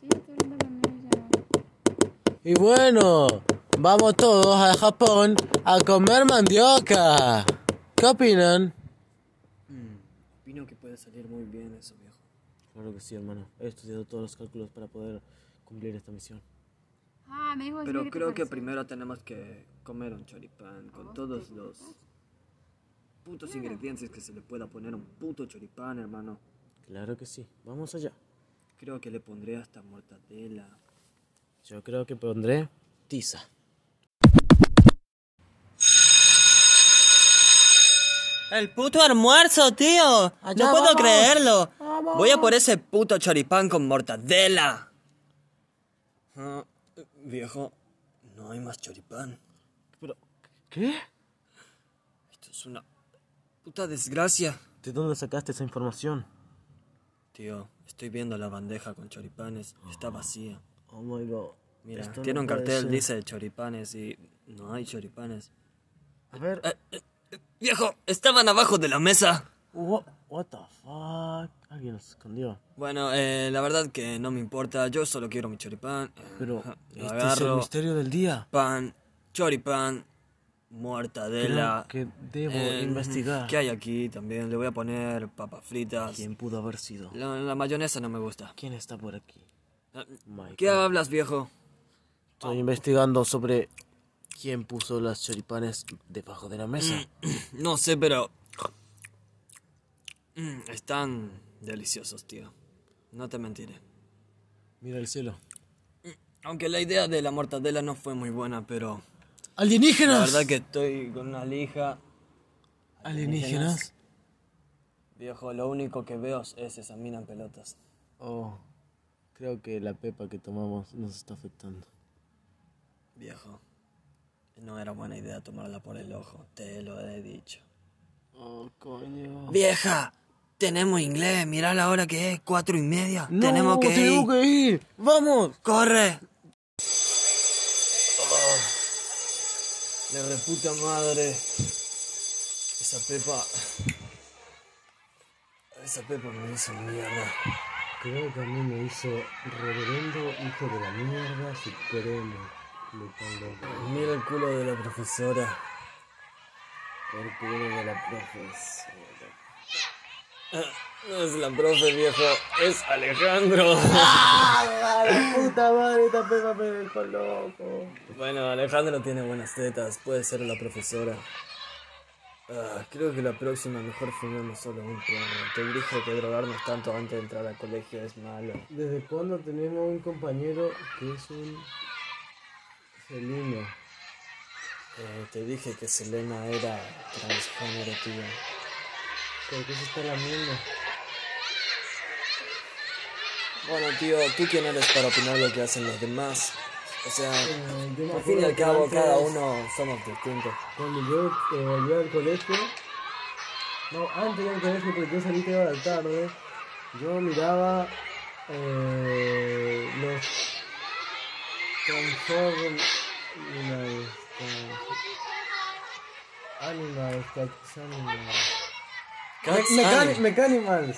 Sí, 0.00 0.08
estoy 0.08 0.34
hablando 0.42 0.66
con 0.82 0.92
ella. 1.06 1.22
Y 2.42 2.54
bueno, 2.54 3.28
vamos 3.78 4.14
todos 4.16 4.56
a 4.56 4.74
Japón 4.76 5.36
a 5.64 5.78
comer 5.80 6.24
mandioca. 6.24 7.44
¿Qué 7.94 8.06
opinan? 8.06 8.74
Opino 10.42 10.66
que 10.66 10.74
puede 10.74 10.96
salir 10.96 11.28
muy 11.28 11.44
bien 11.44 11.74
eso, 11.78 11.94
viejo. 12.00 12.16
Claro 12.72 12.92
que 12.92 13.00
sí, 13.00 13.14
hermano. 13.14 13.46
He 13.60 13.68
estudiado 13.68 14.04
todos 14.04 14.22
los 14.22 14.36
cálculos 14.36 14.68
para 14.70 14.86
poder 14.86 15.20
cumplir 15.64 15.94
esta 15.94 16.10
misión. 16.10 16.40
Ah, 17.28 17.54
me 17.56 17.64
dijo 17.64 17.82
Pero 17.84 18.00
¿qué 18.00 18.04
te 18.06 18.10
creo 18.10 18.34
que 18.34 18.46
primero 18.46 18.86
tenemos 18.86 19.22
que 19.22 19.64
comer 19.82 20.12
un 20.12 20.24
choripán 20.24 20.88
con 20.88 21.12
todos 21.14 21.50
los 21.50 21.96
putos 23.22 23.54
ingredientes 23.54 24.10
que 24.10 24.20
se 24.20 24.32
le 24.32 24.40
pueda 24.40 24.66
poner 24.66 24.94
a 24.94 24.96
un 24.96 25.04
puto 25.04 25.44
choripán, 25.46 25.98
hermano. 25.98 26.38
Claro 26.86 27.16
que 27.16 27.26
sí. 27.26 27.46
Vamos 27.64 27.94
allá. 27.94 28.12
Creo 28.78 29.00
que 29.00 29.10
le 29.10 29.20
pondré 29.20 29.56
hasta 29.56 29.82
mortadela. 29.82 30.66
Yo 31.64 31.82
creo 31.82 32.06
que 32.06 32.16
pondré 32.16 32.70
tiza. 33.06 33.40
El 38.50 38.70
puto 38.70 39.02
almuerzo, 39.02 39.72
tío. 39.72 40.32
no 40.56 40.70
puedo 40.70 40.94
creerlo. 40.96 41.70
Voy 42.16 42.30
a 42.30 42.38
por 42.40 42.54
ese 42.54 42.78
puto 42.78 43.18
choripán 43.18 43.68
con 43.68 43.86
mortadela. 43.86 44.90
Ah, 46.36 46.64
viejo, 47.24 47.72
no 48.36 48.50
hay 48.50 48.60
más 48.60 48.80
choripán. 48.80 49.38
Pero, 50.00 50.16
¿qué? 50.70 50.94
Esto 52.30 52.50
es 52.50 52.66
una 52.66 52.84
puta 53.64 53.86
desgracia. 53.86 54.58
¿De 54.82 54.92
dónde 54.92 55.14
sacaste 55.16 55.52
esa 55.52 55.64
información? 55.64 56.24
Tío, 57.32 57.68
estoy 57.86 58.08
viendo 58.08 58.38
la 58.38 58.48
bandeja 58.48 58.94
con 58.94 59.08
choripanes. 59.08 59.74
Está 59.90 60.08
vacía. 60.10 60.60
Oh 60.90 61.02
my 61.02 61.26
god. 61.26 61.50
Mira, 61.84 62.02
Esto 62.02 62.22
tiene 62.22 62.36
no 62.36 62.40
un 62.42 62.46
cartel, 62.46 62.82
ser. 62.82 62.90
dice 62.90 63.22
choripanes 63.22 63.94
y 63.94 64.16
no 64.46 64.72
hay 64.72 64.84
choripanes. 64.86 65.50
A 66.30 66.38
ver. 66.38 66.60
Eh, 66.64 66.74
eh, 66.92 67.00
viejo, 67.60 67.94
estaban 68.06 68.48
abajo 68.48 68.78
de 68.78 68.88
la 68.88 68.98
mesa. 68.98 69.50
What, 69.72 70.04
what 70.28 70.46
the 70.46 70.58
fuck? 70.82 71.50
Alguien 71.70 71.94
nos 71.94 72.08
escondió. 72.08 72.58
Bueno, 72.76 73.12
eh, 73.12 73.50
la 73.52 73.60
verdad 73.60 73.88
que 73.90 74.18
no 74.18 74.30
me 74.30 74.40
importa, 74.40 74.88
yo 74.88 75.04
solo 75.04 75.28
quiero 75.28 75.48
mi 75.48 75.56
choripán. 75.58 76.10
Pero, 76.38 76.62
lo 76.64 76.70
este 76.70 77.00
es 77.00 77.12
el 77.12 77.18
agarro, 77.18 77.56
misterio 77.56 77.94
del 77.94 78.08
día. 78.08 78.46
pan, 78.50 78.94
choripán, 79.32 80.04
mortadela. 80.70 81.84
Creo 81.88 82.06
que 82.06 82.12
debo 82.32 82.54
eh, 82.54 82.82
investigar. 82.82 83.46
¿Qué 83.46 83.58
hay 83.58 83.68
aquí 83.68 84.08
también? 84.08 84.48
Le 84.48 84.56
voy 84.56 84.66
a 84.66 84.72
poner 84.72 85.28
papas 85.28 85.64
fritas. 85.64 86.16
¿Quién 86.16 86.36
pudo 86.36 86.58
haber 86.58 86.78
sido? 86.78 87.10
La, 87.12 87.36
la 87.36 87.54
mayonesa 87.54 88.00
no 88.00 88.08
me 88.08 88.18
gusta. 88.18 88.52
¿Quién 88.56 88.72
está 88.72 88.96
por 88.96 89.14
aquí? 89.14 89.44
Michael. 90.26 90.56
¿Qué 90.56 90.70
hablas, 90.70 91.08
viejo? 91.08 91.50
Estoy 92.34 92.58
investigando 92.58 93.24
sobre 93.24 93.68
quién 94.40 94.64
puso 94.64 95.00
las 95.00 95.22
choripanes 95.22 95.84
debajo 96.08 96.48
de 96.48 96.58
la 96.58 96.66
mesa. 96.66 96.94
No 97.52 97.76
sé, 97.76 97.96
pero... 97.96 98.30
Mm, 100.36 100.70
Están 100.70 101.30
deliciosos, 101.60 102.24
tío. 102.24 102.52
No 103.12 103.28
te 103.28 103.38
mentiré. 103.38 103.74
Mira 104.80 104.98
el 104.98 105.08
cielo. 105.08 105.38
Aunque 106.44 106.68
la 106.68 106.80
idea 106.80 107.08
de 107.08 107.20
la 107.20 107.30
mortadela 107.30 107.82
no 107.82 107.94
fue 107.96 108.14
muy 108.14 108.30
buena, 108.30 108.66
pero... 108.66 109.02
La 109.56 109.62
¡Alienígenas! 109.64 110.32
verdad 110.32 110.46
que 110.46 110.56
estoy 110.56 111.10
con 111.10 111.28
una 111.28 111.44
lija. 111.44 111.98
¿Alienígenas? 113.02 113.92
Viejo, 115.16 115.52
lo 115.52 115.68
único 115.68 116.04
que 116.04 116.16
veo 116.16 116.42
es 116.56 116.78
esa 116.78 116.94
mina 116.96 117.18
en 117.18 117.26
pelotas. 117.26 117.76
Oh, 118.20 118.56
creo 119.32 119.60
que 119.60 119.80
la 119.80 119.94
pepa 119.94 120.28
que 120.28 120.38
tomamos 120.38 120.94
nos 120.94 121.16
está 121.16 121.34
afectando. 121.34 121.84
Viejo, 123.16 123.60
no 124.62 124.78
era 124.78 124.92
buena 124.92 125.16
idea 125.16 125.40
tomarla 125.40 125.80
por 125.80 125.96
el 125.96 126.12
ojo, 126.12 126.46
te 126.54 126.82
lo 126.82 127.00
he 127.00 127.22
dicho. 127.22 127.60
Oh, 128.34 128.70
coño. 128.78 129.50
Vieja, 129.50 130.12
tenemos 130.58 131.00
inglés, 131.00 131.46
mirá 131.46 131.74
la 131.74 131.88
hora 131.88 132.06
que 132.06 132.32
es, 132.32 132.40
cuatro 132.40 132.76
y 132.76 132.82
media. 132.82 133.26
No, 133.30 133.40
tenemos 133.40 133.78
que 133.78 133.88
ir. 133.88 133.94
tenemos 133.94 134.28
que 134.28 134.42
ir. 134.44 134.86
¡Vamos! 134.96 135.56
¡Corre! 135.62 136.20
La 140.14 140.22
reputa 140.26 140.72
madre. 140.82 141.30
Esa 141.30 142.98
pepa. 143.06 143.44
Esa 145.84 146.02
pepa 146.02 146.28
me 146.28 146.52
hizo 146.54 146.72
mierda. 146.72 147.32
Creo 148.02 148.32
que 148.32 148.40
a 148.40 148.44
mí 148.44 148.62
me 148.62 148.84
hizo 148.86 149.08
reverendo 149.60 150.30
hijo 150.30 150.66
de 150.66 150.80
la 150.80 150.90
mierda 150.92 151.54
supremo. 151.56 152.57
Mira 152.92 154.12
el 154.14 154.24
culo 154.24 154.46
de 154.46 154.64
la 154.64 154.82
profesora. 154.82 155.58
El 157.12 157.36
culo 157.38 157.76
de 157.76 157.84
la 157.84 158.06
profesora. 158.08 158.88
No 161.08 161.16
es 161.16 161.34
la 161.34 161.50
profe, 161.50 161.92
viejo, 161.94 162.22
es 162.62 162.82
Alejandro. 162.88 163.74
¡Ah, 163.92 165.04
la 165.10 165.34
puta 165.34 165.72
madre! 165.72 166.06
Esta 166.06 166.28
pepa 166.28 166.54
me 166.54 166.64
dejó 166.64 167.02
loco. 167.04 167.86
Bueno, 168.16 168.48
Alejandro 168.48 169.00
tiene 169.00 169.20
buenas 169.22 169.54
tetas, 169.54 169.98
puede 170.02 170.24
ser 170.24 170.40
la 170.40 170.58
profesora. 170.58 171.14
Ah, 172.48 172.82
creo 172.90 173.14
que 173.14 173.20
la 173.20 173.38
próxima 173.38 173.80
mejor 173.80 174.10
fumemos 174.12 174.58
solo 174.58 174.80
un 174.80 174.96
porro. 174.96 175.52
Te 175.54 175.64
dije 175.66 175.96
que 176.06 176.14
drogarnos 176.14 176.64
tanto 176.64 176.94
antes 176.94 177.12
de 177.12 177.18
entrar 177.18 177.46
al 177.46 177.56
colegio 177.58 178.02
es 178.02 178.16
malo. 178.16 178.54
¿Desde 178.70 179.04
cuándo 179.04 179.38
tenemos 179.38 179.86
un 179.90 179.98
compañero 179.98 180.70
que 180.98 181.12
es 181.12 181.30
un 181.30 181.58
felino? 183.08 183.60
Eh, 184.98 185.26
te 185.32 185.44
dije 185.44 185.74
que 185.78 185.88
Selena 185.88 186.46
era 186.46 186.78
transgénero, 187.14 187.92
tío. 188.04 188.22
¿Por 189.50 189.64
qué 189.64 189.74
se 189.74 189.84
está 189.84 190.00
lamiendo? 190.02 190.52
Bueno, 193.68 193.86
tío, 193.98 194.16
¿tú 194.36 194.46
quién 194.50 194.66
eres 194.66 194.86
para 194.92 195.08
opinar 195.08 195.38
lo 195.38 195.52
que 195.52 195.62
hacen 195.62 195.86
los 195.86 196.00
demás? 196.00 196.52
O 197.06 197.10
sea, 197.10 197.30
Eh, 197.32 198.12
al 198.14 198.22
fin 198.22 198.40
y 198.40 198.44
al 198.44 198.56
cabo, 198.56 198.84
antes, 198.84 199.00
cada 199.00 199.18
uno 199.18 199.68
somos 199.76 200.04
distintos. 200.04 200.52
Cuando 200.76 201.00
yo 201.08 201.26
eh, 201.28 201.64
volví 201.64 201.92
al 201.94 202.10
colegio, 202.10 202.56
no, 203.92 204.08
antes 204.14 204.44
del 204.44 204.60
colegio, 204.60 204.94
porque 204.94 205.14
yo 205.14 205.20
salí 205.20 205.42
toda 205.42 205.72
la 205.72 205.82
tarde, 205.82 206.28
yo 207.00 207.20
miraba 207.20 207.86
eh, 208.48 209.90
los 210.00 210.57
Transformers 211.88 212.82
Animals, 216.60 217.24
Cats 217.34 217.78
Animals. 217.78 218.36
Cats 219.44 219.70
Me- 219.70 219.82
mecani- 219.82 219.96
Animals. 219.96 220.18
Mecanimals. 220.18 220.96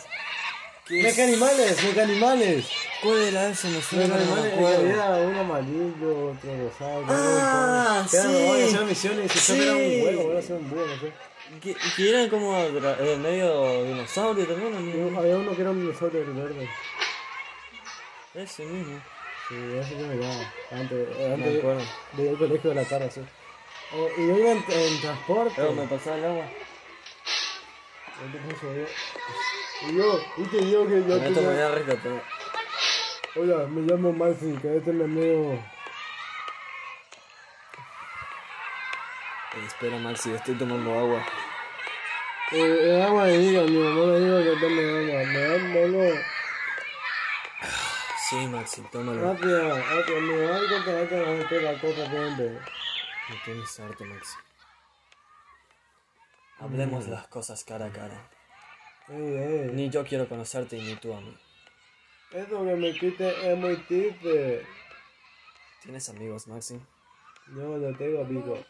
¿Qué 0.86 0.98
es? 1.00 1.04
Mecanimales, 1.16 1.84
mecanimales. 1.84 2.66
¿Cuál 3.02 3.18
era 3.22 3.48
ese? 3.50 3.68
No 3.68 3.80
sé, 3.80 3.96
no 3.96 4.02
me 4.02 4.08
Mecanimales, 4.08 4.52
acuerdo. 4.54 5.28
uno 5.28 5.40
amarillo, 5.40 6.30
otro 6.32 6.50
rosado. 6.64 7.04
Ah, 7.08 8.04
eran 8.12 8.26
sí. 8.32 8.64
hacían 8.66 8.86
misiones 8.88 9.36
y 9.36 9.38
Sí. 9.38 9.62
era 9.62 9.72
un 9.74 10.02
huevo, 10.02 10.38
hacían 10.38 10.58
un 10.58 10.70
búho, 10.70 10.86
no 10.86 10.98
sé. 11.00 11.12
Que, 11.60 11.76
que 11.96 12.10
eran 12.10 12.28
como 12.28 12.56
eh, 12.58 13.16
medio 13.20 13.84
dinosaurio 13.84 14.44
también, 14.46 14.74
amigo. 14.74 15.18
Había 15.20 15.36
uno 15.36 15.54
que 15.54 15.60
era 15.62 15.70
un 15.70 15.80
dinosaurio 15.80 16.24
verde. 16.34 16.68
Ese 18.34 18.64
mismo. 18.64 19.00
Sí, 19.50 19.56
ese 19.80 19.96
que 19.96 20.02
me 20.04 20.16
daba. 20.16 20.44
Antes, 20.70 21.08
eh, 21.18 21.32
antes 21.34 21.58
acuerdo. 21.58 21.82
de 22.12 22.22
ir 22.22 22.28
al 22.28 22.38
colegio 22.38 22.70
de 22.70 22.76
la 22.76 22.84
tarde, 22.84 23.10
sí. 23.10 23.20
Oh, 23.92 24.08
y 24.16 24.28
yo 24.28 24.38
iba 24.38 24.52
en, 24.52 24.64
en 24.68 25.00
transporte. 25.00 25.54
Pero 25.56 25.72
me 25.72 25.88
pasaba 25.88 26.16
el 26.18 26.24
agua. 26.24 26.44
¿Qué 28.20 28.26
te 28.30 28.38
puso 28.44 28.72
yo? 28.72 28.86
Y 29.88 29.96
yo, 29.96 30.20
yo 30.38 30.50
que 30.50 30.70
yo 30.70 30.84
me 30.84 31.00
voy 31.00 31.20
tenía... 31.34 31.66
a 31.66 31.70
rescatar. 31.72 32.22
Hola, 33.34 33.66
me 33.66 33.80
llamo 33.82 34.12
Maxi, 34.12 34.56
que 34.62 34.76
este 34.76 34.92
me 34.92 35.08
medio... 35.08 35.54
Eh, 35.54 35.60
espera, 39.66 39.96
Maxi, 39.96 40.30
estoy 40.32 40.54
tomando 40.54 40.96
agua. 40.96 41.26
Eh, 42.52 42.94
el 42.94 43.02
agua 43.02 43.24
de 43.24 43.38
diga, 43.38 43.62
mi 43.62 43.78
mamá 43.78 44.06
me 44.12 44.20
dijo 44.20 44.44
que 44.44 44.54
tome 44.60 44.80
agua. 44.80 45.24
Me 45.24 45.40
da 45.40 45.58
mono. 45.58 46.04
Sí, 48.30 48.36
Maxi, 48.46 48.80
tómalo. 48.92 49.20
Gracias, 49.22 49.90
gracias, 49.90 50.16
amigo. 50.18 50.54
Algo 50.54 50.84
que 50.84 50.90
hay 50.92 51.06
que 51.08 51.16
meter 51.16 51.62
la 51.64 51.72
copa 51.80 52.10
siempre. 52.10 52.50
No 53.28 53.34
tienes 53.44 53.80
harto, 53.80 54.04
Maxi. 54.04 54.36
Hablemos 56.60 57.08
las 57.08 57.26
cosas 57.26 57.64
cara 57.64 57.86
a 57.86 57.90
cara. 57.90 58.30
Ey, 59.08 59.34
ey. 59.34 59.70
Ni 59.72 59.90
yo 59.90 60.04
quiero 60.04 60.28
conocerte 60.28 60.76
y 60.76 60.82
ni 60.82 60.94
tú 60.94 61.12
a 61.12 61.20
mí. 61.20 61.36
Eso 62.30 62.64
que 62.64 62.76
me 62.76 62.92
quite 62.96 63.50
es 63.52 63.58
muy 63.58 63.76
triste. 63.78 64.64
¿Tienes 65.82 66.08
amigos, 66.08 66.46
Maxi? 66.46 66.78
Yo 67.48 67.78
no 67.78 67.96
tengo 67.96 68.20
amigos. 68.20 68.60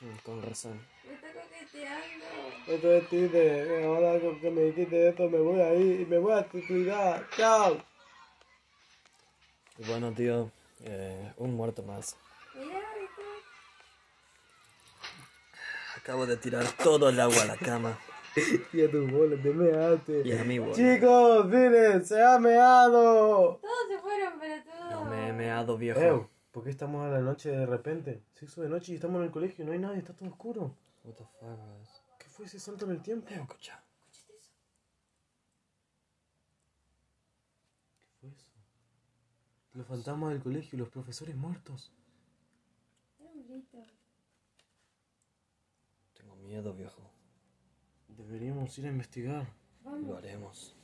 Mm, 0.00 0.16
Con 0.24 0.40
razón. 0.40 0.80
Me 1.04 1.14
está 1.14 1.32
coqueteando. 1.32 2.26
Esto 2.68 2.92
es 2.92 3.08
triste. 3.08 3.84
Ahora 3.84 4.20
con 4.20 4.40
que 4.40 4.50
me 4.52 4.72
quite 4.72 5.08
esto 5.08 5.28
me 5.28 5.38
voy 5.38 5.60
a 5.60 5.74
ir 5.74 6.02
y 6.02 6.06
me 6.06 6.18
voy 6.18 6.34
a 6.34 6.48
suicidar. 6.48 7.26
Chao. 7.36 7.87
Y 9.78 9.84
bueno, 9.86 10.12
tío, 10.12 10.50
eh, 10.80 11.32
un 11.36 11.54
muerto 11.54 11.82
más. 11.82 12.16
Acabo 15.96 16.26
de 16.26 16.36
tirar 16.36 16.64
todo 16.82 17.08
el 17.08 17.20
agua 17.20 17.42
a 17.42 17.46
la 17.46 17.56
cama. 17.56 17.98
Y 18.72 18.84
a 18.84 18.90
tu 18.90 19.08
bola, 19.08 19.40
te 19.42 19.52
measte. 19.52 20.22
Y 20.24 20.32
a 20.32 20.44
mí, 20.44 20.60
bueno. 20.60 20.74
Chicos, 20.74 21.46
miren, 21.46 22.04
se 22.04 22.22
ha 22.22 22.38
meado. 22.38 23.58
Todos 23.60 23.88
se 23.88 23.98
fueron, 23.98 24.34
pero 24.38 24.62
todos. 24.62 24.90
No 24.92 25.04
me 25.06 25.28
he 25.28 25.32
meado, 25.32 25.76
viejo. 25.76 26.00
Eh, 26.00 26.26
¿por 26.52 26.62
qué 26.62 26.70
estamos 26.70 27.04
a 27.04 27.08
la 27.10 27.20
noche 27.20 27.50
de 27.50 27.66
repente? 27.66 28.22
Sexo 28.34 28.62
de 28.62 28.68
noche 28.68 28.92
y 28.92 28.94
estamos 28.94 29.18
en 29.18 29.24
el 29.24 29.30
colegio, 29.32 29.64
no 29.64 29.72
hay 29.72 29.78
nadie, 29.80 29.98
está 29.98 30.12
todo 30.12 30.28
oscuro. 30.28 30.74
What 31.04 31.14
the 31.14 31.24
fuck? 31.24 32.18
¿Qué 32.18 32.28
fue 32.28 32.46
ese 32.46 32.60
salto 32.60 32.84
en 32.84 32.92
el 32.92 33.02
tiempo? 33.02 33.28
Escucha. 33.28 33.82
¿Qué 38.02 38.10
fue 38.20 38.28
eso? 38.28 38.46
Los 39.78 39.86
fantasmas 39.86 40.30
del 40.30 40.42
colegio 40.42 40.70
y 40.74 40.80
los 40.80 40.88
profesores 40.88 41.36
muertos. 41.36 41.92
Era 43.20 43.30
un 43.30 43.46
grito. 43.46 43.78
Tengo 46.14 46.34
miedo, 46.34 46.74
viejo. 46.74 47.00
Deberíamos 48.08 48.76
ir 48.76 48.86
a 48.86 48.88
investigar. 48.88 49.46
Lo 49.84 50.16
haremos. 50.16 50.74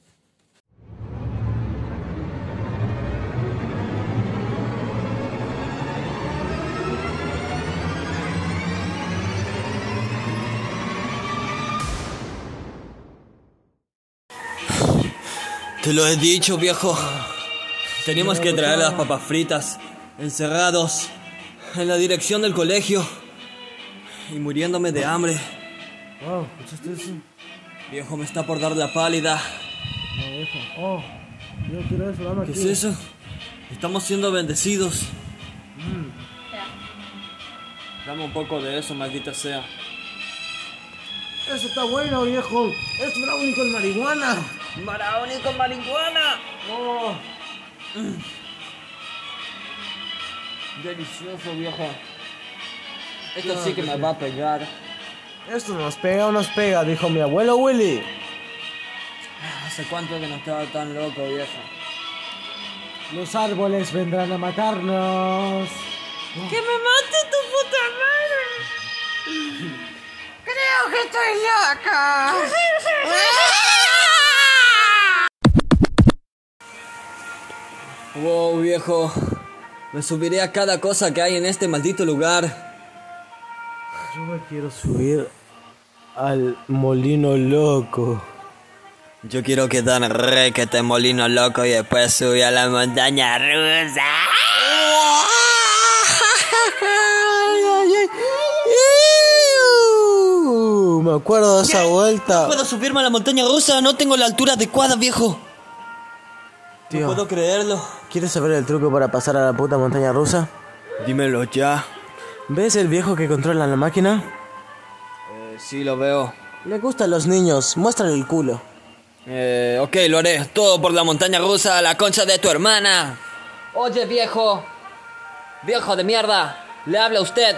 Te 15.82 15.92
lo 15.92 16.07
he 16.07 16.16
dicho, 16.16 16.57
viejo. 16.59 16.97
Teníamos 18.05 18.38
que 18.38 18.52
traer 18.52 18.78
las 18.78 18.92
papas 18.94 19.22
fritas, 19.22 19.78
encerrados, 20.18 21.09
en 21.74 21.88
la 21.88 21.96
dirección 21.96 22.42
del 22.42 22.52
colegio 22.52 23.05
y 24.30 24.38
muriéndome 24.38 24.92
de 24.92 25.05
hambre. 25.05 25.38
Wow, 26.24 26.46
¿escuchaste 26.61 26.92
eso? 26.92 27.12
Viejo, 27.90 28.16
me 28.16 28.24
está 28.24 28.44
por 28.44 28.61
dar 28.61 28.72
la 28.76 28.92
pálida. 28.92 29.40
No, 30.18 30.30
viejo. 30.30 30.59
Oh, 30.78 31.02
yo 31.72 31.80
quiero 31.88 32.11
eso, 32.11 32.24
dame 32.24 32.44
¿Qué 32.44 32.52
aquí. 32.52 32.61
es 32.61 32.66
eso? 32.66 32.94
Estamos 33.70 34.05
siendo 34.05 34.30
bendecidos. 34.30 35.02
Dame 38.07 38.24
un 38.24 38.32
poco 38.32 38.61
de 38.61 38.78
eso, 38.78 38.94
maldita 38.94 39.32
sea. 39.32 39.64
Eso 41.46 41.68
está 41.68 41.84
bueno, 41.84 42.22
viejo. 42.22 42.70
Es 43.00 43.20
brownie 43.20 43.55
con 43.55 43.72
marihuana. 43.72 44.36
¡Maraoni 44.84 45.34
con 45.42 45.57
marihuana! 45.57 46.40
Oh, 46.70 47.12
Delicioso, 50.82 51.55
viejo. 51.55 51.88
Esto 53.36 53.64
sí 53.64 53.72
que 53.72 53.82
me 53.82 53.97
va 53.97 54.11
a 54.11 54.18
pegar. 54.18 54.66
esto 55.49 55.74
nos 55.74 55.97
pega 55.97 56.26
o 56.26 56.32
nos 56.32 56.49
pega, 56.49 56.82
dijo 56.84 57.09
mi 57.09 57.20
abuelo 57.20 57.57
Willy. 57.57 58.03
¿Hace 59.66 59.84
cuánto 59.84 60.18
que 60.18 60.26
no 60.26 60.36
estaba 60.36 60.64
tan 60.66 60.95
loco, 60.95 61.26
viejo? 61.26 61.59
Los 63.12 63.34
árboles 63.34 63.92
vendrán 63.92 64.32
a 64.32 64.38
matarnos. 64.38 65.68
¡Que 66.34 66.40
me 66.40 66.78
mate 66.78 67.18
tu 67.30 67.38
puta 67.53 67.82
madre! 68.03 68.42
Creo 70.45 70.90
que 70.90 71.01
estoy 71.07 71.34
loca. 71.45 72.34
Wow, 78.16 78.60
viejo. 78.60 79.12
Me 79.92 80.00
subiré 80.00 80.40
a 80.40 80.52
cada 80.52 80.80
cosa 80.80 81.12
que 81.12 81.20
hay 81.20 81.36
en 81.36 81.44
este 81.46 81.66
maldito 81.66 82.04
lugar. 82.04 82.44
Yo 84.14 84.20
me 84.22 84.38
quiero 84.48 84.70
subir 84.70 85.28
al 86.14 86.56
molino 86.68 87.36
loco. 87.36 88.22
Yo 89.24 89.42
quiero 89.42 89.68
quedar 89.68 90.02
re 90.16 90.52
que 90.52 90.68
te 90.68 90.82
molino 90.82 91.26
loco 91.28 91.64
y 91.64 91.70
después 91.70 92.14
subir 92.14 92.44
a 92.44 92.52
la 92.52 92.68
montaña 92.68 93.36
rusa. 93.38 94.02
Me 101.02 101.14
acuerdo 101.14 101.58
de 101.58 101.64
esa 101.64 101.84
vuelta. 101.84 102.46
¿Puedo 102.46 102.64
subirme 102.64 103.00
a 103.00 103.02
la 103.02 103.10
montaña 103.10 103.44
rusa? 103.44 103.80
No 103.80 103.96
tengo 103.96 104.16
la 104.16 104.26
altura 104.26 104.52
adecuada, 104.52 104.94
viejo. 104.94 105.36
Tío. 106.88 107.00
No 107.00 107.06
puedo 107.08 107.26
creerlo. 107.26 108.03
¿Quieres 108.14 108.30
saber 108.30 108.52
el 108.52 108.64
truco 108.64 108.92
para 108.92 109.08
pasar 109.08 109.36
a 109.36 109.44
la 109.44 109.52
puta 109.52 109.76
montaña 109.76 110.12
rusa? 110.12 110.48
Dímelo 111.04 111.42
ya. 111.50 111.84
¿Ves 112.46 112.76
el 112.76 112.86
viejo 112.86 113.16
que 113.16 113.26
controla 113.26 113.66
la 113.66 113.74
máquina? 113.74 114.22
Eh, 115.32 115.56
sí, 115.58 115.82
lo 115.82 115.96
veo. 115.96 116.32
Le 116.64 116.78
gustan 116.78 117.10
los 117.10 117.26
niños, 117.26 117.76
muéstrale 117.76 118.14
el 118.14 118.24
culo. 118.24 118.62
Eh, 119.26 119.80
ok, 119.82 119.96
lo 120.08 120.18
haré. 120.18 120.44
Todo 120.52 120.80
por 120.80 120.92
la 120.92 121.02
montaña 121.02 121.40
rusa, 121.40 121.82
la 121.82 121.96
concha 121.96 122.24
de 122.24 122.38
tu 122.38 122.48
hermana. 122.48 123.18
Oye, 123.74 124.06
viejo. 124.06 124.64
Viejo 125.64 125.96
de 125.96 126.04
mierda. 126.04 126.64
Le 126.86 126.96
habla 126.96 127.18
a 127.18 127.22
usted. 127.22 127.56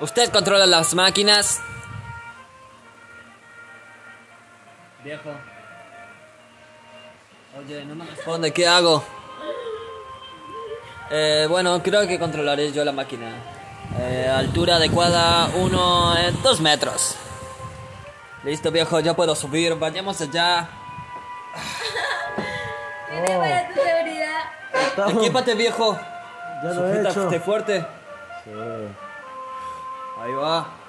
¿Usted 0.00 0.30
controla 0.30 0.64
las 0.64 0.94
máquinas? 0.94 1.60
Viejo. 5.04 5.30
Oye, 7.64 7.84
no 7.84 7.94
me 7.94 8.06
responde. 8.06 8.52
¿Qué 8.52 8.66
hago? 8.66 9.02
Eh, 11.10 11.46
bueno, 11.48 11.82
creo 11.82 12.06
que 12.06 12.18
controlaré 12.18 12.72
yo 12.72 12.84
la 12.84 12.92
máquina. 12.92 13.32
Eh, 13.98 14.30
altura 14.32 14.76
adecuada, 14.76 15.50
uno, 15.56 16.16
eh, 16.16 16.32
dos 16.42 16.60
metros. 16.60 17.16
Listo, 18.44 18.70
viejo, 18.70 19.00
ya 19.00 19.14
puedo 19.14 19.34
subir. 19.34 19.74
Vayamos 19.74 20.20
allá. 20.20 20.68
Tiene 23.10 23.38
para 23.38 23.68
tu 23.68 23.80
seguridad. 23.80 25.18
Equípate, 25.18 25.54
viejo. 25.54 25.98
Ya 26.62 26.70
lo 26.70 26.88
he 26.88 27.00
hecho. 27.02 27.40
Fuerte. 27.40 27.84
Ahí 30.22 30.32
va. 30.32 30.79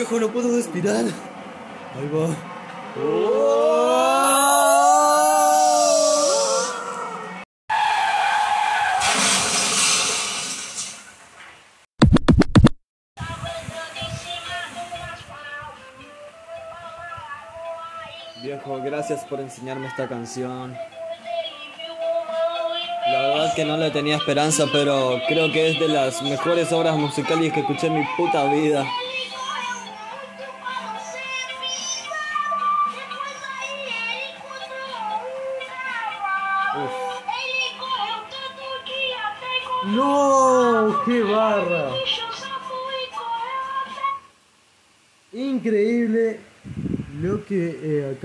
Viejo, 0.00 0.18
no 0.18 0.28
puedo 0.28 0.56
respirar. 0.56 1.04
Ahí 1.04 2.08
va. 2.08 2.34
Viejo, 18.42 18.80
gracias 18.82 19.26
por 19.26 19.40
enseñarme 19.40 19.86
esta 19.86 20.08
canción. 20.08 20.74
La 23.12 23.20
verdad 23.20 23.54
que 23.54 23.66
no 23.66 23.76
le 23.76 23.90
tenía 23.90 24.16
esperanza, 24.16 24.64
pero 24.72 25.20
creo 25.28 25.52
que 25.52 25.72
es 25.72 25.78
de 25.78 25.88
las 25.88 26.22
mejores 26.22 26.72
obras 26.72 26.96
musicales 26.96 27.52
que 27.52 27.60
escuché 27.60 27.88
en 27.88 27.98
mi 27.98 28.06
puta 28.16 28.50
vida. 28.50 28.86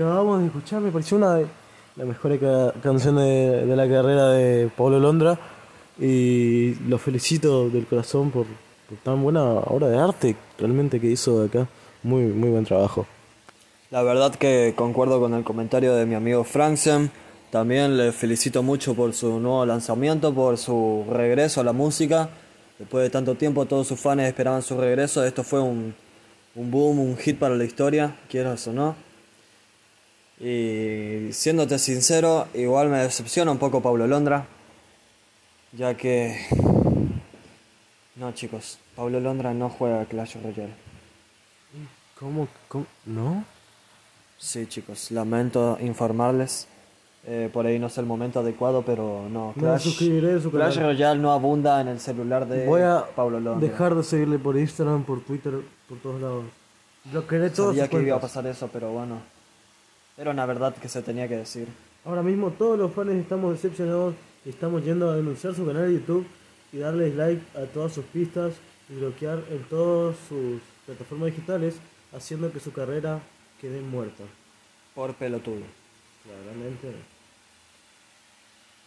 Acabamos 0.04 0.40
de 0.40 0.46
escuchar. 0.46 0.80
Me 0.82 0.90
pareció 0.90 1.16
una 1.16 1.34
de 1.36 1.46
las 1.96 2.06
mejores 2.06 2.38
ca- 2.40 2.72
canciones 2.82 3.66
de, 3.66 3.76
la 3.76 3.88
carrera 3.88 4.28
de 4.30 4.68
Pablo 4.76 5.00
Londra. 5.00 5.38
Y 5.98 6.74
lo 6.88 6.98
felicito 6.98 7.70
del 7.70 7.86
corazón 7.86 8.30
por, 8.30 8.44
por 8.88 8.98
tan 9.02 9.22
buena 9.22 9.42
obra 9.44 9.88
de 9.88 9.98
arte 9.98 10.36
realmente 10.58 11.00
que 11.00 11.06
hizo 11.08 11.42
acá. 11.42 11.66
Muy, 12.02 12.24
muy 12.24 12.50
buen 12.50 12.64
trabajo. 12.64 13.06
La 13.90 14.02
verdad 14.02 14.34
que 14.34 14.74
concuerdo 14.76 15.18
con 15.18 15.32
el 15.34 15.42
comentario 15.42 15.94
de 15.94 16.04
mi 16.06 16.14
amigo 16.14 16.44
Franksen. 16.44 17.10
También 17.50 17.96
le 17.96 18.12
felicito 18.12 18.62
mucho 18.62 18.94
por 18.94 19.14
su 19.14 19.40
nuevo 19.40 19.64
lanzamiento, 19.64 20.34
por 20.34 20.58
su 20.58 21.06
regreso 21.10 21.62
a 21.62 21.64
la 21.64 21.72
música. 21.72 22.28
Después 22.78 23.04
de 23.04 23.10
tanto 23.10 23.34
tiempo 23.36 23.64
todos 23.64 23.86
sus 23.86 23.98
fans 23.98 24.22
esperaban 24.22 24.60
su 24.60 24.78
regreso. 24.78 25.24
Esto 25.24 25.42
fue 25.42 25.60
un, 25.60 25.94
un 26.56 26.70
boom, 26.70 26.98
un 27.00 27.16
hit 27.16 27.38
para 27.38 27.54
la 27.54 27.64
historia, 27.64 28.16
quieras 28.28 28.66
o 28.66 28.72
no. 28.72 28.94
Y 30.38 31.32
siéndote 31.32 31.78
sincero, 31.78 32.46
igual 32.54 32.88
me 32.88 32.98
decepciona 32.98 33.50
un 33.50 33.58
poco 33.58 33.80
Pablo 33.80 34.06
Londra. 34.06 34.46
Ya 35.72 35.96
que... 35.96 36.36
No 38.16 38.32
chicos, 38.32 38.78
Pablo 38.94 39.20
Londra 39.20 39.52
no 39.52 39.68
juega 39.68 40.04
Clash 40.06 40.36
Royale. 40.42 40.74
¿Cómo? 42.18 42.48
cómo? 42.68 42.86
¿No? 43.04 43.44
Sí, 44.38 44.66
chicos, 44.66 45.10
lamento 45.10 45.78
informarles. 45.80 46.66
Eh, 47.28 47.50
por 47.52 47.66
ahí 47.66 47.78
no 47.78 47.88
es 47.88 47.98
el 47.98 48.06
momento 48.06 48.40
adecuado, 48.40 48.82
pero 48.82 49.26
no. 49.28 49.52
Clash. 49.58 49.98
Clash 50.50 50.78
Royale 50.78 51.20
no 51.20 51.32
abunda 51.32 51.80
en 51.80 51.88
el 51.88 51.98
celular 51.98 52.46
de 52.46 52.66
Voy 52.66 52.82
a 52.82 53.04
Pablo 53.16 53.40
Londra. 53.40 53.68
dejar 53.68 53.94
de 53.94 54.04
seguirle 54.04 54.38
por 54.38 54.56
Instagram, 54.56 55.02
por 55.04 55.20
Twitter, 55.22 55.54
por 55.88 55.98
todos 55.98 56.20
lados. 56.22 56.44
Bloquearé 57.04 57.50
todos 57.50 57.70
Sabía 57.70 57.84
sus 57.90 57.98
que 57.98 58.06
iba 58.06 58.16
a 58.16 58.20
pasar 58.20 58.46
eso, 58.46 58.70
pero 58.72 58.92
bueno. 58.92 59.35
Era 60.16 60.30
una 60.30 60.46
verdad 60.46 60.74
que 60.74 60.88
se 60.88 61.02
tenía 61.02 61.28
que 61.28 61.36
decir. 61.36 61.68
Ahora 62.04 62.22
mismo 62.22 62.50
todos 62.50 62.78
los 62.78 62.92
fans 62.92 63.10
estamos 63.10 63.52
decepcionados 63.52 64.14
y 64.44 64.50
estamos 64.50 64.82
yendo 64.82 65.10
a 65.10 65.16
denunciar 65.16 65.54
su 65.54 65.66
canal 65.66 65.88
de 65.88 65.94
YouTube 65.94 66.26
y 66.72 66.78
darles 66.78 67.14
like 67.16 67.42
a 67.54 67.66
todas 67.66 67.92
sus 67.92 68.04
pistas 68.06 68.54
y 68.88 68.94
bloquear 68.94 69.42
en 69.50 69.62
todas 69.64 70.16
sus 70.28 70.60
plataformas 70.86 71.30
digitales, 71.30 71.76
haciendo 72.14 72.50
que 72.50 72.60
su 72.60 72.72
carrera 72.72 73.20
quede 73.60 73.80
muerta. 73.80 74.24
Por 74.94 75.14
pelotudo. 75.14 75.64
Claramente. 76.24 77.15